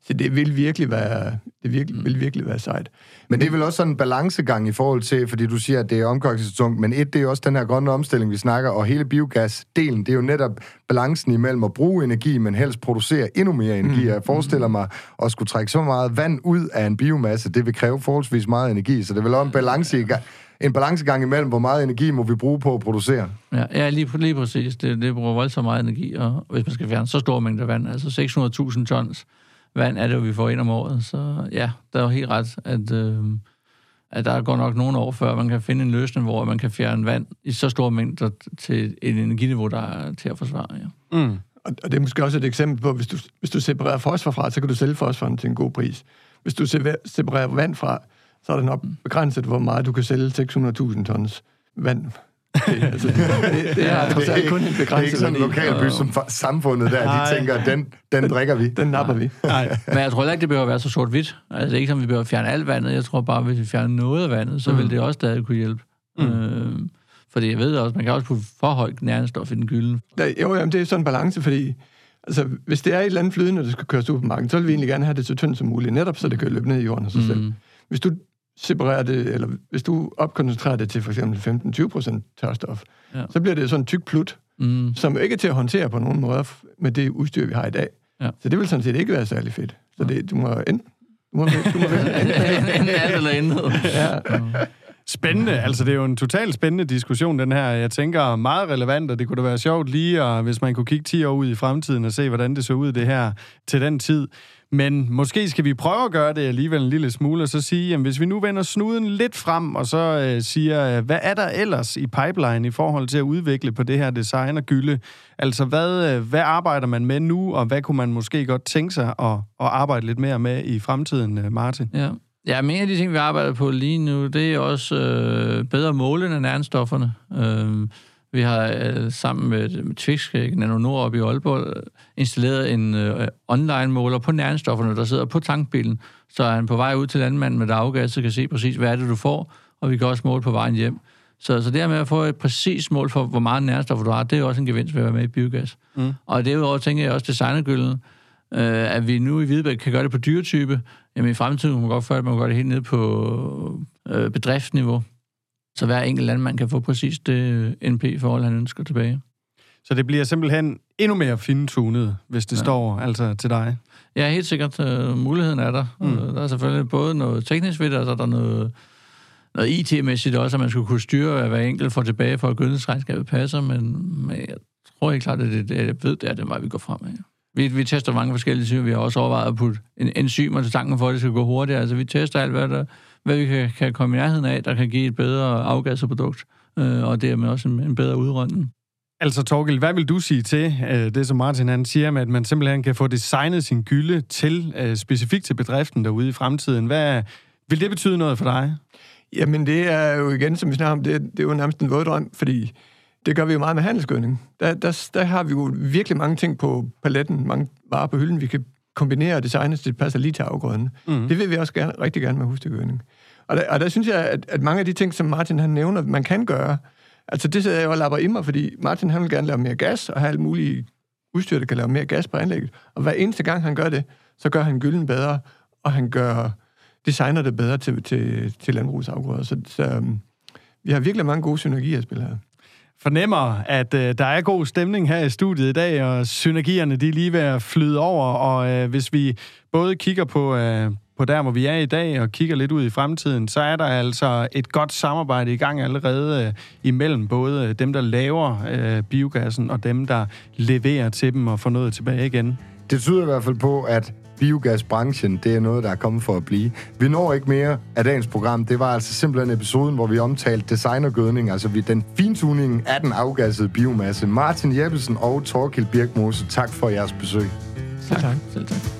så 0.08 0.14
det 0.14 0.36
vil 0.36 0.56
virkelig 0.56 0.92
være, 0.92 1.38
det 1.64 1.74
virkelig, 1.74 2.00
mm. 2.00 2.06
vil 2.06 2.20
virkelig 2.20 2.46
være 2.46 2.60
sejt. 2.60 2.90
Men 3.30 3.40
det 3.40 3.48
er 3.48 3.52
vel 3.52 3.64
også 3.64 3.78
sådan 3.78 3.92
en 3.92 3.98
balancegang 3.98 4.68
i 4.68 4.72
forhold 4.72 5.02
til, 5.02 5.28
fordi 5.28 5.46
du 5.46 5.58
siger, 5.58 5.80
at 5.80 5.90
det 5.90 6.00
er 6.00 6.06
omkostningstungt, 6.06 6.80
men 6.80 6.94
et, 6.94 7.14
det 7.14 7.22
er 7.22 7.28
også 7.28 7.42
den 7.46 7.56
her 7.56 7.66
grønne 7.66 7.92
omstilling, 7.92 8.32
vi 8.32 8.38
snakker, 8.38 8.70
og 8.70 8.86
hele 8.86 9.06
biogasdelen, 9.06 10.00
det 10.00 10.10
er 10.10 10.16
jo 10.16 10.22
netop 10.22 10.52
balancen 10.88 11.34
imellem 11.34 11.64
at 11.64 11.74
bruge 11.74 12.04
energi, 12.04 12.38
men 12.38 12.56
helst 12.56 12.82
producere 12.82 13.38
endnu 13.38 13.54
mere 13.54 13.80
energi. 13.80 14.02
Mm. 14.02 14.08
Jeg 14.08 14.22
forestiller 14.26 14.68
mig 14.68 14.88
at 15.24 15.32
skulle 15.32 15.48
trække 15.48 15.72
så 15.72 15.82
meget 15.82 16.18
vand 16.18 16.40
ud 16.44 16.68
af 16.74 16.86
en 16.86 16.98
biomasse, 16.98 17.50
det 17.50 17.66
vil 17.66 17.74
kræve 17.74 18.02
forholdsvis 18.02 18.48
meget 18.48 18.72
energi, 18.72 19.04
så 19.04 19.14
det 19.14 19.24
vil 19.24 19.34
også 19.34 19.46
en 19.46 19.52
balance 19.52 20.02
i 20.02 20.06
en 20.62 20.74
balancegang 20.74 21.24
imellem, 21.24 21.50
hvor 21.50 21.60
meget 21.60 21.84
energi 21.84 22.12
må 22.12 22.24
vi 22.24 22.36
bruge 22.36 22.60
på 22.60 22.74
at 22.74 22.80
producere. 22.80 23.30
Ja, 23.54 23.66
ja 23.74 23.90
lige, 23.90 24.18
lige 24.18 24.36
præcis. 24.36 24.76
Det, 24.76 25.02
det 25.02 25.14
bruger 25.14 25.34
voldsomt 25.34 25.66
meget 25.66 25.84
energi, 25.84 26.14
og 26.14 26.46
hvis 26.50 26.66
man 26.66 26.74
skal 26.74 26.90
fjerne 26.90 27.08
så 27.08 27.20
stor 27.20 27.40
mængde 27.40 27.68
vand, 27.68 27.88
altså 27.88 28.08
600.000 28.78 28.86
tons, 28.86 29.26
vand 29.76 29.98
er 29.98 30.08
det, 30.08 30.24
vi 30.24 30.34
får 30.34 30.50
ind 30.50 30.60
om 30.60 30.70
året. 30.70 31.06
Så 31.06 31.48
ja, 31.52 31.72
der 31.94 32.00
er 32.00 32.04
jo 32.04 32.10
helt 32.10 32.30
ret, 32.30 32.56
at, 32.66 32.92
øh, 32.92 33.24
at 34.12 34.26
der 34.26 34.42
går 34.42 34.58
nok 34.58 34.76
nogle 34.76 34.98
år, 34.98 35.12
før 35.12 35.36
man 35.36 35.48
kan 35.48 35.62
finde 35.62 35.86
en 35.86 35.92
løsning, 35.92 36.26
hvor 36.26 36.44
man 36.44 36.58
kan 36.58 36.72
fjerne 36.72 37.06
vand 37.06 37.26
i 37.44 37.52
så 37.52 37.70
store 37.70 37.92
mængder 37.92 38.30
til 38.58 38.98
et 39.02 39.18
energiniveau, 39.18 39.68
der 39.68 39.82
er 39.82 40.14
til 40.14 40.30
at 40.30 40.38
forsvare. 40.38 40.68
Ja. 40.72 41.18
Mm. 41.18 41.40
Og, 41.66 41.76
og 41.84 41.92
det 41.92 41.98
er 41.98 42.02
måske 42.02 42.24
også 42.24 42.38
et 42.38 42.46
eksempel 42.46 42.82
på, 42.82 42.94
hvis 42.94 43.08
du, 43.08 43.18
hvis 43.40 43.50
du 43.50 43.60
separerer 43.60 43.98
fosfor 43.98 44.32
fra, 44.32 44.50
så 44.50 44.62
kan 44.62 44.68
du 44.68 44.76
sælge 44.76 44.96
fosforen 44.96 45.38
til 45.38 45.50
en 45.50 45.56
god 45.56 45.72
pris. 45.72 46.06
Hvis 46.44 46.54
du 46.54 46.66
separerer 47.06 47.48
vand 47.48 47.76
fra, 47.76 48.00
så 48.44 48.52
er 48.52 48.56
det 48.56 48.66
nok 48.66 48.86
begrænset, 49.04 49.46
hvor 49.46 49.60
meget 49.60 49.86
du 49.86 49.92
kan 49.92 50.04
sælge 50.04 50.28
600.000 50.28 51.04
tons 51.04 51.44
vand 51.76 52.06
det, 52.68 52.84
altså, 52.84 53.08
det, 53.08 53.16
det, 53.66 53.76
det 53.76 53.92
er 53.92 54.10
trods 54.10 54.30
alt 54.30 54.50
kun 54.50 54.60
en 54.62 54.74
begrænset 54.78 54.90
Det 54.90 54.98
er 54.98 55.02
ikke 55.02 55.18
sådan 55.18 55.36
en 55.36 55.42
lokalby 55.42 55.90
som 55.90 56.14
samfundet 56.28 56.92
der, 56.92 57.26
de 57.26 57.36
tænker, 57.36 57.64
den, 57.64 57.88
den 58.12 58.30
drikker 58.30 58.56
vi. 58.56 58.68
Den 58.68 58.88
napper 58.88 59.14
vi. 59.14 59.30
Nej. 59.44 59.78
Men 59.88 59.98
jeg 59.98 60.12
tror 60.12 60.32
ikke, 60.32 60.42
det 60.42 60.50
behøver 60.50 60.64
at 60.64 60.70
være 60.70 60.80
så 60.80 60.90
sort-hvidt. 60.90 61.36
Altså, 61.52 61.66
det 61.66 61.74
er 61.74 61.78
ikke 61.78 61.90
som, 61.90 62.02
vi 62.02 62.06
behøver 62.06 62.22
at 62.22 62.28
fjerne 62.28 62.50
alt 62.50 62.68
vandet. 62.68 62.94
Jeg 62.94 63.04
tror 63.04 63.22
bare, 63.22 63.42
hvis 63.42 63.60
vi 63.60 63.66
fjerner 63.66 63.96
noget 63.96 64.24
af 64.24 64.30
vandet, 64.30 64.64
så 64.64 64.72
mm. 64.72 64.78
vil 64.78 64.90
det 64.90 65.00
også 65.00 65.14
stadig 65.14 65.46
kunne 65.46 65.58
hjælpe. 65.58 65.84
Mm. 66.18 66.26
Øh, 66.26 66.80
fordi 67.32 67.50
jeg 67.50 67.58
ved 67.58 67.76
også, 67.76 67.96
man 67.96 68.06
kan 68.06 68.14
også 68.14 68.28
putte 68.28 68.44
for 68.60 68.72
højt 68.74 69.02
næringsstof 69.02 69.52
i 69.52 69.56
den 69.56 69.68
gylden. 69.68 70.02
Jo, 70.42 70.56
jamen, 70.56 70.72
det 70.72 70.82
er 70.82 70.86
sådan 70.86 71.02
en 71.02 71.06
balance, 71.06 71.42
fordi 71.42 71.74
altså, 72.28 72.46
hvis 72.66 72.82
det 72.82 72.94
er 72.94 73.00
et 73.00 73.06
eller 73.06 73.20
andet 73.20 73.34
flydende, 73.34 73.64
der 73.64 73.72
skal 73.72 73.86
køres 73.86 74.10
ud 74.10 74.20
på 74.20 74.26
marken, 74.26 74.50
så 74.50 74.58
vil 74.58 74.68
vi 74.68 74.72
egentlig 74.72 74.90
gerne 74.90 75.06
have 75.06 75.14
det 75.14 75.26
så 75.26 75.36
tyndt 75.36 75.58
som 75.58 75.68
muligt, 75.68 75.94
netop 75.94 76.18
så 76.18 76.30
det 76.30 76.40
kan 76.40 76.52
løbe 76.52 76.68
ned 76.68 76.82
i 76.82 76.86
jorden 76.86 77.06
af 77.06 77.12
sig 77.12 77.22
mm. 77.22 77.28
selv. 77.28 77.54
Hvis 77.90 78.00
du 78.00 78.12
separerer 78.62 79.04
det, 79.04 79.34
eller 79.34 79.48
hvis 79.70 79.84
du 79.84 80.12
opkoncentrerer 80.18 80.76
det 80.76 80.90
til 80.90 81.02
for 81.02 81.12
eksempel 81.12 81.62
15-20% 81.78 82.36
tørstof, 82.42 82.84
ja. 83.16 83.24
så 83.30 83.42
bliver 83.42 83.56
det 83.56 83.70
sådan 83.70 83.82
en 83.82 83.86
tyk 83.86 84.06
plut, 84.06 84.38
mm. 84.60 84.94
som 84.96 85.18
ikke 85.18 85.34
er 85.34 85.38
til 85.38 85.48
at 85.48 85.54
håndtere 85.54 85.90
på 85.90 86.00
nogen 86.00 86.22
måde 86.22 86.44
med 86.80 86.92
det 86.92 87.10
udstyr, 87.10 87.46
vi 87.46 87.54
har 87.54 87.66
i 87.66 87.72
dag. 87.72 87.88
Ja. 88.22 88.30
Så 88.40 88.50
det 88.50 88.60
vil 88.60 88.68
sådan 88.68 88.84
set 88.84 88.96
ikke 88.96 89.14
være 89.14 89.26
særlig 89.26 89.54
fedt. 89.54 89.76
Så 89.98 90.04
det, 90.04 90.30
du 90.30 90.36
må 90.36 90.54
enten 90.68 90.82
Du 91.34 91.38
må, 91.38 91.46
du 91.46 91.80
må. 91.80 91.86
Enten 92.76 92.90
alt 92.90 93.16
eller 93.16 93.30
intet. 93.30 93.74
Ja. 93.84 94.20
Spændende. 95.08 95.60
Altså, 95.60 95.84
det 95.84 95.92
er 95.92 95.96
jo 95.96 96.06
en 96.06 96.16
totalt 96.16 96.54
spændende 96.54 96.86
diskussion, 96.86 97.40
den 97.40 97.52
her. 97.52 97.66
Jeg 97.66 97.92
tænker 97.92 98.36
meget 98.36 98.70
relevant, 98.70 99.12
og 99.12 99.20
det 99.20 99.28
kunne 99.28 99.38
da 99.38 99.42
være 99.42 99.58
sjovt 99.58 99.90
lige, 99.90 100.24
og 100.24 100.44
hvis 100.44 100.62
man 100.62 100.74
kunne 100.74 100.86
kigge 100.86 101.04
10 101.04 101.24
år 101.24 101.34
ud 101.34 101.50
i 101.50 101.56
fremtiden 101.56 102.06
og 102.06 102.12
se, 102.12 102.30
hvordan 102.30 102.56
det 102.56 102.66
så 102.66 102.74
ud, 102.74 102.92
det 102.92 103.06
her 103.06 103.32
til 103.68 103.82
den 103.82 104.00
tid. 104.00 104.28
Men 104.72 105.14
måske 105.14 105.50
skal 105.50 105.66
vi 105.66 105.74
prøve 105.74 106.06
at 106.06 106.12
gøre 106.12 106.34
det 106.34 106.42
alligevel 106.42 106.82
en 106.82 106.90
lille 106.90 107.12
smule, 107.12 107.44
og 107.44 107.50
så 107.50 107.62
sige, 107.62 107.90
jamen, 107.90 108.06
hvis 108.06 108.20
vi 108.20 108.26
nu 108.26 108.40
vender 108.40 108.64
snuden 108.64 109.08
lidt 109.08 109.36
frem, 109.36 109.76
og 109.76 109.86
så 109.86 109.98
øh, 109.98 110.42
siger, 110.42 110.98
øh, 110.98 111.06
hvad 111.06 111.20
er 111.22 111.34
der 111.34 111.48
ellers 111.48 111.98
i 111.98 112.08
pipeline 112.08 112.68
i 112.68 112.72
forhold 112.72 113.08
til 113.08 113.18
at 113.18 113.22
udvikle 113.22 113.72
på 113.72 113.84
det 113.84 113.98
her 113.98 114.10
design 114.10 114.58
og 114.58 114.64
gylde? 114.64 115.00
Altså, 115.38 115.66
hvad, 115.66 116.16
øh, 116.16 116.22
hvad 116.22 116.42
arbejder 116.42 116.88
man 116.88 117.06
med 117.06 117.20
nu, 117.20 117.56
og 117.56 117.66
hvad 117.66 117.82
kunne 117.82 117.98
man 117.98 118.14
måske 118.14 118.46
godt 118.46 118.66
tænke 118.66 118.94
sig 118.94 119.14
at, 119.20 119.34
at 119.60 119.68
arbejde 119.68 120.06
lidt 120.06 120.20
mere 120.20 120.40
med 120.40 120.64
i 120.66 120.80
fremtiden, 120.80 121.38
øh, 121.38 121.52
Martin? 121.52 121.90
Ja. 121.94 122.10
Ja, 122.48 122.62
men 122.62 122.76
en 122.76 122.82
af 122.82 122.88
de 122.88 122.98
ting, 122.98 123.12
vi 123.12 123.18
arbejder 123.18 123.54
på 123.54 123.72
lige 123.72 123.98
nu, 123.98 124.28
det 124.28 124.54
er 124.54 124.60
også 124.60 124.96
øh, 124.96 125.64
bedre 125.64 125.94
målende 125.94 126.36
af 126.36 126.42
næringsstofferne. 126.42 127.14
Øh, 127.38 127.88
vi 128.32 128.42
har 128.42 128.74
øh, 128.76 129.12
sammen 129.12 129.50
med, 129.50 129.84
med 129.84 129.96
Twix, 129.96 130.34
Nano 130.34 130.78
Nord 130.78 131.06
op 131.06 131.16
i 131.16 131.20
Aalborg, 131.20 131.68
øh, 131.68 131.84
installeret 132.18 132.74
en 132.74 132.96
øh, 132.96 133.28
online-måler 133.48 134.20
på 134.20 134.32
næringsstofferne, 134.32 134.96
der 134.96 135.04
sidder 135.04 135.26
på 135.26 135.40
tankbilen, 135.40 136.00
så 136.30 136.44
er 136.44 136.52
han 136.52 136.66
på 136.66 136.76
vej 136.76 136.94
ud 136.96 137.08
til 137.08 137.20
landmanden 137.20 137.60
med 137.60 137.68
det 137.68 137.74
afgas, 137.74 138.12
så 138.12 138.22
kan 138.22 138.32
se 138.32 138.48
præcis, 138.48 138.76
hvad 138.76 138.92
er 138.92 138.96
det, 138.96 139.10
du 139.10 139.16
får, 139.16 139.54
og 139.82 139.92
vi 139.92 139.98
kan 139.98 140.08
også 140.08 140.22
måle 140.26 140.42
på 140.42 140.52
vejen 140.52 140.76
hjem. 140.76 141.00
Så, 141.40 141.62
så 141.62 141.72
det 141.72 141.82
her 141.82 141.88
med 141.88 141.98
at 141.98 142.08
få 142.08 142.22
et 142.24 142.36
præcis 142.36 142.92
mål 142.92 143.10
for, 143.10 143.24
hvor 143.24 143.40
meget 143.40 143.64
næringsstoffer 143.64 144.06
du 144.06 144.12
har, 144.12 144.24
det 144.24 144.40
er 144.40 144.44
også 144.44 144.62
en 144.62 144.68
gevinst 144.68 144.96
ved 144.96 145.02
at 145.02 145.06
være 145.06 145.14
med 145.14 145.24
i 145.24 145.28
biogas. 145.28 145.78
Mm. 145.96 146.14
Og 146.26 146.46
derudover 146.46 146.78
tænker 146.78 147.04
jeg 147.04 147.12
også 147.12 147.26
designergylden, 147.28 147.92
øh, 148.54 148.96
at 148.96 149.08
vi 149.08 149.20
nu 149.20 149.42
i 149.42 149.46
Hvidebæk 149.46 149.78
kan 149.78 149.92
gøre 149.92 150.04
det 150.04 150.12
på 150.12 150.18
dyretype. 150.18 150.82
Jamen 151.16 151.32
i 151.32 151.34
fremtiden 151.34 151.76
kan 151.76 151.82
man 151.82 151.90
godt 151.90 152.04
føre, 152.04 152.18
at 152.18 152.24
man 152.24 152.34
kan 152.34 152.40
gøre 152.40 152.48
det 152.48 152.56
helt 152.56 152.68
ned 152.68 152.82
på 152.82 153.80
øh, 154.10 154.32
bedriftsniveau. 154.32 155.04
Så 155.80 155.86
hver 155.86 156.02
enkelt 156.02 156.26
landmand 156.26 156.58
kan 156.58 156.70
få 156.70 156.80
præcis 156.80 157.20
det 157.20 157.76
NP-forhold, 157.92 158.44
han 158.44 158.54
ønsker 158.54 158.84
tilbage. 158.84 159.22
Så 159.84 159.94
det 159.94 160.08
bliver 160.08 160.24
simpelthen 160.24 160.80
endnu 160.98 161.16
mere 161.16 161.38
fintunet, 161.38 162.18
hvis 162.28 162.46
det 162.46 162.58
ja. 162.58 162.64
står 162.64 163.00
altså 163.00 163.34
til 163.34 163.50
dig. 163.50 163.78
Ja, 164.16 164.30
helt 164.32 164.46
sikkert. 164.46 164.80
Uh, 164.80 165.18
muligheden 165.18 165.60
er 165.60 165.72
der. 165.72 165.86
Mm. 166.00 166.12
Uh, 166.12 166.36
der 166.36 166.42
er 166.42 166.48
selvfølgelig 166.48 166.90
både 166.90 167.16
noget 167.16 167.46
teknisk 167.46 167.80
ved 167.80 167.90
det, 167.90 168.00
og 168.00 168.06
så 168.06 168.12
er 168.12 168.16
der 168.16 168.26
noget, 168.26 168.72
noget 169.56 169.70
IT-mæssigt 169.70 170.36
også, 170.36 170.58
at 170.58 170.62
man 170.62 170.70
skulle 170.70 170.88
kunne 170.88 171.02
styre, 171.02 171.44
at 171.44 171.50
hver 171.50 171.62
enkelt 171.62 171.94
får 171.94 172.04
tilbage 172.04 172.38
for 172.38 172.48
at 172.48 172.58
gødningsregnskabet 172.58 173.26
passer, 173.26 173.62
men, 173.62 174.12
men 174.28 174.38
jeg 174.38 174.58
tror 175.00 175.12
helt 175.12 175.24
klart, 175.24 175.42
at 175.42 175.52
det, 175.52 175.72
jeg 175.72 175.96
ved, 176.04 176.16
det 176.16 176.30
er 176.30 176.34
den 176.34 176.50
vej, 176.50 176.60
vi 176.60 176.70
går 176.70 176.78
frem 176.78 177.00
af. 177.06 177.12
Vi, 177.56 177.68
vi 177.68 177.84
tester 177.84 178.14
mange 178.14 178.34
forskellige 178.34 178.66
ting. 178.66 178.86
Vi 178.86 178.92
har 178.92 178.98
også 178.98 179.20
overvejet 179.20 179.48
at 179.48 179.56
putte 179.56 179.80
en, 179.98 180.12
enzymer 180.16 180.62
til 180.62 180.72
tanken 180.72 180.98
for, 180.98 181.08
at 181.08 181.14
det 181.14 181.22
skal 181.22 181.32
gå 181.32 181.46
hurtigere. 181.46 181.82
Altså, 181.82 181.96
vi 181.96 182.06
tester 182.06 182.40
alt, 182.40 182.52
hvad, 182.52 182.68
der, 182.68 182.86
hvad 183.24 183.38
vi 183.38 183.46
kan, 183.46 183.70
kan 183.78 183.94
komme 183.94 184.18
i 184.18 184.20
nærheden 184.20 184.46
af, 184.46 184.64
der 184.64 184.74
kan 184.74 184.90
give 184.90 185.06
et 185.06 185.16
bedre 185.16 185.64
afgasset 185.64 186.10
produkt, 186.10 186.44
øh, 186.80 187.04
og 187.04 187.22
dermed 187.22 187.50
også 187.50 187.68
en, 187.68 187.80
en 187.80 187.96
bedre 187.96 188.18
udrunding. 188.18 188.74
Altså, 189.22 189.44
Torgild, 189.44 189.80
hvad 189.80 189.94
vil 189.94 190.06
du 190.06 190.20
sige 190.20 190.42
til 190.42 190.76
øh, 190.90 191.16
det, 191.16 191.28
som 191.28 191.38
Martin 191.38 191.68
han 191.68 191.86
siger, 191.86 192.12
med 192.12 192.22
at 192.22 192.28
man 192.28 192.46
simpelthen 192.46 192.84
kan 192.84 192.96
få 192.96 193.08
designet 193.08 193.66
sin 193.66 193.84
gylde 193.84 194.22
til, 194.22 194.74
øh, 194.78 194.96
specifikt 194.96 195.46
til 195.46 195.54
bedriften 195.54 196.06
derude 196.06 196.30
i 196.30 196.32
fremtiden? 196.32 196.86
Hvad, 196.86 197.24
vil 197.70 197.82
det 197.82 197.90
betyde 197.90 198.18
noget 198.18 198.38
for 198.38 198.46
dig? 198.46 198.76
Jamen, 199.34 199.66
det 199.66 199.92
er 199.92 200.16
jo 200.16 200.30
igen, 200.30 200.56
som 200.56 200.70
vi 200.70 200.76
snakker 200.76 200.92
om, 200.92 201.04
det, 201.04 201.22
det 201.22 201.40
er 201.40 201.44
jo 201.44 201.54
nærmest 201.54 201.80
en 201.80 201.90
våddrøm, 201.90 202.30
fordi 202.34 202.72
det 203.26 203.36
gør 203.36 203.46
vi 203.46 203.54
jo 203.54 203.60
meget 203.60 203.76
med 203.76 203.84
handelsgødning. 203.84 204.42
Der, 204.60 204.74
der, 204.74 205.10
der 205.14 205.24
har 205.24 205.44
vi 205.44 205.50
jo 205.50 205.72
virkelig 205.76 206.18
mange 206.18 206.36
ting 206.36 206.58
på 206.58 206.86
paletten, 207.04 207.48
mange 207.48 207.68
varer 207.92 208.08
på 208.08 208.18
hylden, 208.18 208.42
vi 208.42 208.48
kan 208.48 208.66
kombinere 209.00 209.36
og 209.36 209.44
designe, 209.44 209.78
så 209.78 209.84
det 209.86 209.98
passer 209.98 210.20
lige 210.20 210.32
til 210.32 210.44
afgrøden. 210.44 210.90
Mm. 211.08 211.28
Det 211.28 211.40
vil 211.40 211.50
vi 211.50 211.56
også 211.56 211.74
gerne, 211.74 211.94
rigtig 212.02 212.22
gerne 212.22 212.38
med 212.38 212.46
husdyrgødning. 212.46 213.02
Og 213.48 213.58
der, 213.58 213.64
og 213.70 213.80
der 213.80 213.90
synes 213.90 214.08
jeg, 214.08 214.30
at, 214.30 214.46
at 214.48 214.62
mange 214.62 214.80
af 214.80 214.86
de 214.86 214.94
ting, 214.94 215.14
som 215.14 215.26
Martin 215.26 215.60
han 215.60 215.70
nævner, 215.70 216.02
man 216.02 216.24
kan 216.24 216.46
gøre, 216.46 216.78
altså 217.28 217.48
det 217.48 217.64
sidder 217.64 217.78
jeg 217.78 217.86
jo 217.86 217.92
og 217.92 217.98
lapper 217.98 218.18
i 218.18 218.28
mig, 218.28 218.46
fordi 218.46 218.76
Martin 218.84 219.10
han 219.10 219.22
vil 219.22 219.30
gerne 219.30 219.48
lave 219.48 219.58
mere 219.58 219.76
gas, 219.76 220.10
og 220.10 220.20
have 220.20 220.30
alt 220.30 220.40
muligt 220.40 220.90
udstyr, 221.34 221.60
der 221.60 221.66
kan 221.66 221.78
lave 221.78 221.90
mere 221.90 222.06
gas 222.06 222.28
på 222.28 222.38
anlægget. 222.38 222.70
Og 222.96 223.02
hver 223.02 223.12
eneste 223.12 223.44
gang 223.44 223.64
han 223.64 223.76
gør 223.76 223.90
det, 223.90 224.04
så 224.38 224.50
gør 224.50 224.62
han 224.62 224.80
gylden 224.80 225.06
bedre, 225.06 225.40
og 225.84 225.92
han 225.92 226.10
gør 226.10 226.50
designer 227.06 227.42
det 227.42 227.56
bedre 227.56 227.78
til, 227.78 228.04
til, 228.04 228.54
til 228.60 228.76
landbrugsafgrøder. 228.76 229.44
Så, 229.44 229.62
så 229.66 229.98
um, 229.98 230.22
vi 230.84 230.92
har 230.92 231.00
virkelig 231.00 231.26
mange 231.26 231.42
gode 231.42 231.58
synergier 231.58 231.98
at 231.98 232.04
spille 232.04 232.24
her 232.24 232.38
fornemmer, 233.02 233.56
at 233.66 233.94
øh, 233.94 234.14
der 234.18 234.26
er 234.26 234.42
god 234.42 234.66
stemning 234.66 235.08
her 235.08 235.20
i 235.20 235.30
studiet 235.30 235.70
i 235.70 235.72
dag, 235.72 236.04
og 236.04 236.28
synergierne 236.28 236.96
de 236.96 237.10
er 237.10 237.14
lige 237.14 237.34
ved 237.34 237.40
at 237.40 237.62
flyde 237.62 238.00
over. 238.00 238.26
Og 238.26 238.70
øh, 238.70 238.90
hvis 238.90 239.14
vi 239.14 239.38
både 239.72 239.96
kigger 239.96 240.26
på, 240.26 240.56
øh, 240.56 240.92
på 241.18 241.26
der, 241.26 241.42
hvor 241.42 241.52
vi 241.52 241.66
er 241.66 241.76
i 241.76 241.86
dag, 241.86 242.22
og 242.22 242.32
kigger 242.32 242.56
lidt 242.56 242.72
ud 242.72 242.86
i 242.86 242.90
fremtiden, 242.90 243.48
så 243.48 243.62
er 243.62 243.76
der 243.76 243.86
altså 243.86 244.48
et 244.52 244.72
godt 244.72 244.94
samarbejde 244.94 245.54
i 245.54 245.58
gang 245.58 245.82
allerede 245.82 246.46
øh, 246.46 246.54
imellem 246.84 247.28
både 247.28 247.68
øh, 247.68 247.74
dem, 247.74 247.94
der 247.94 248.02
laver 248.02 248.64
øh, 248.72 249.04
biogassen, 249.04 249.72
og 249.72 249.84
dem, 249.84 250.06
der 250.06 250.26
leverer 250.56 251.10
til 251.10 251.34
dem 251.34 251.48
og 251.48 251.60
får 251.60 251.70
noget 251.70 251.94
tilbage 251.94 252.26
igen. 252.26 252.58
Det 252.90 253.02
tyder 253.02 253.22
i 253.22 253.26
hvert 253.26 253.44
fald 253.44 253.56
på, 253.56 253.82
at 253.82 254.14
biogasbranchen, 254.40 255.40
det 255.44 255.56
er 255.56 255.60
noget, 255.60 255.84
der 255.84 255.90
er 255.90 255.96
kommet 255.96 256.24
for 256.24 256.38
at 256.38 256.46
blive. 256.46 256.72
Vi 257.00 257.10
når 257.10 257.34
ikke 257.34 257.50
mere 257.50 257.78
af 257.96 258.04
dagens 258.04 258.28
program. 258.28 258.66
Det 258.66 258.80
var 258.80 258.94
altså 258.94 259.14
simpelthen 259.14 259.54
episoden, 259.54 259.96
hvor 259.96 260.08
vi 260.08 260.20
omtalte 260.20 260.66
designergødning, 260.70 261.50
altså 261.50 261.68
vi, 261.68 261.82
den 261.82 262.06
fintuning 262.16 262.84
af 262.88 263.02
den 263.02 263.12
afgassede 263.14 263.70
biomasse. 263.70 264.28
Martin 264.28 264.78
Jeppesen 264.78 265.18
og 265.20 265.44
Torkild 265.44 265.86
Birkmose, 265.86 266.46
tak 266.50 266.70
for 266.70 266.90
jeres 266.90 267.14
besøg. 267.14 267.50
Selv 268.02 268.20
tak. 268.20 268.36
Selv 268.54 268.68
tak. 268.68 268.99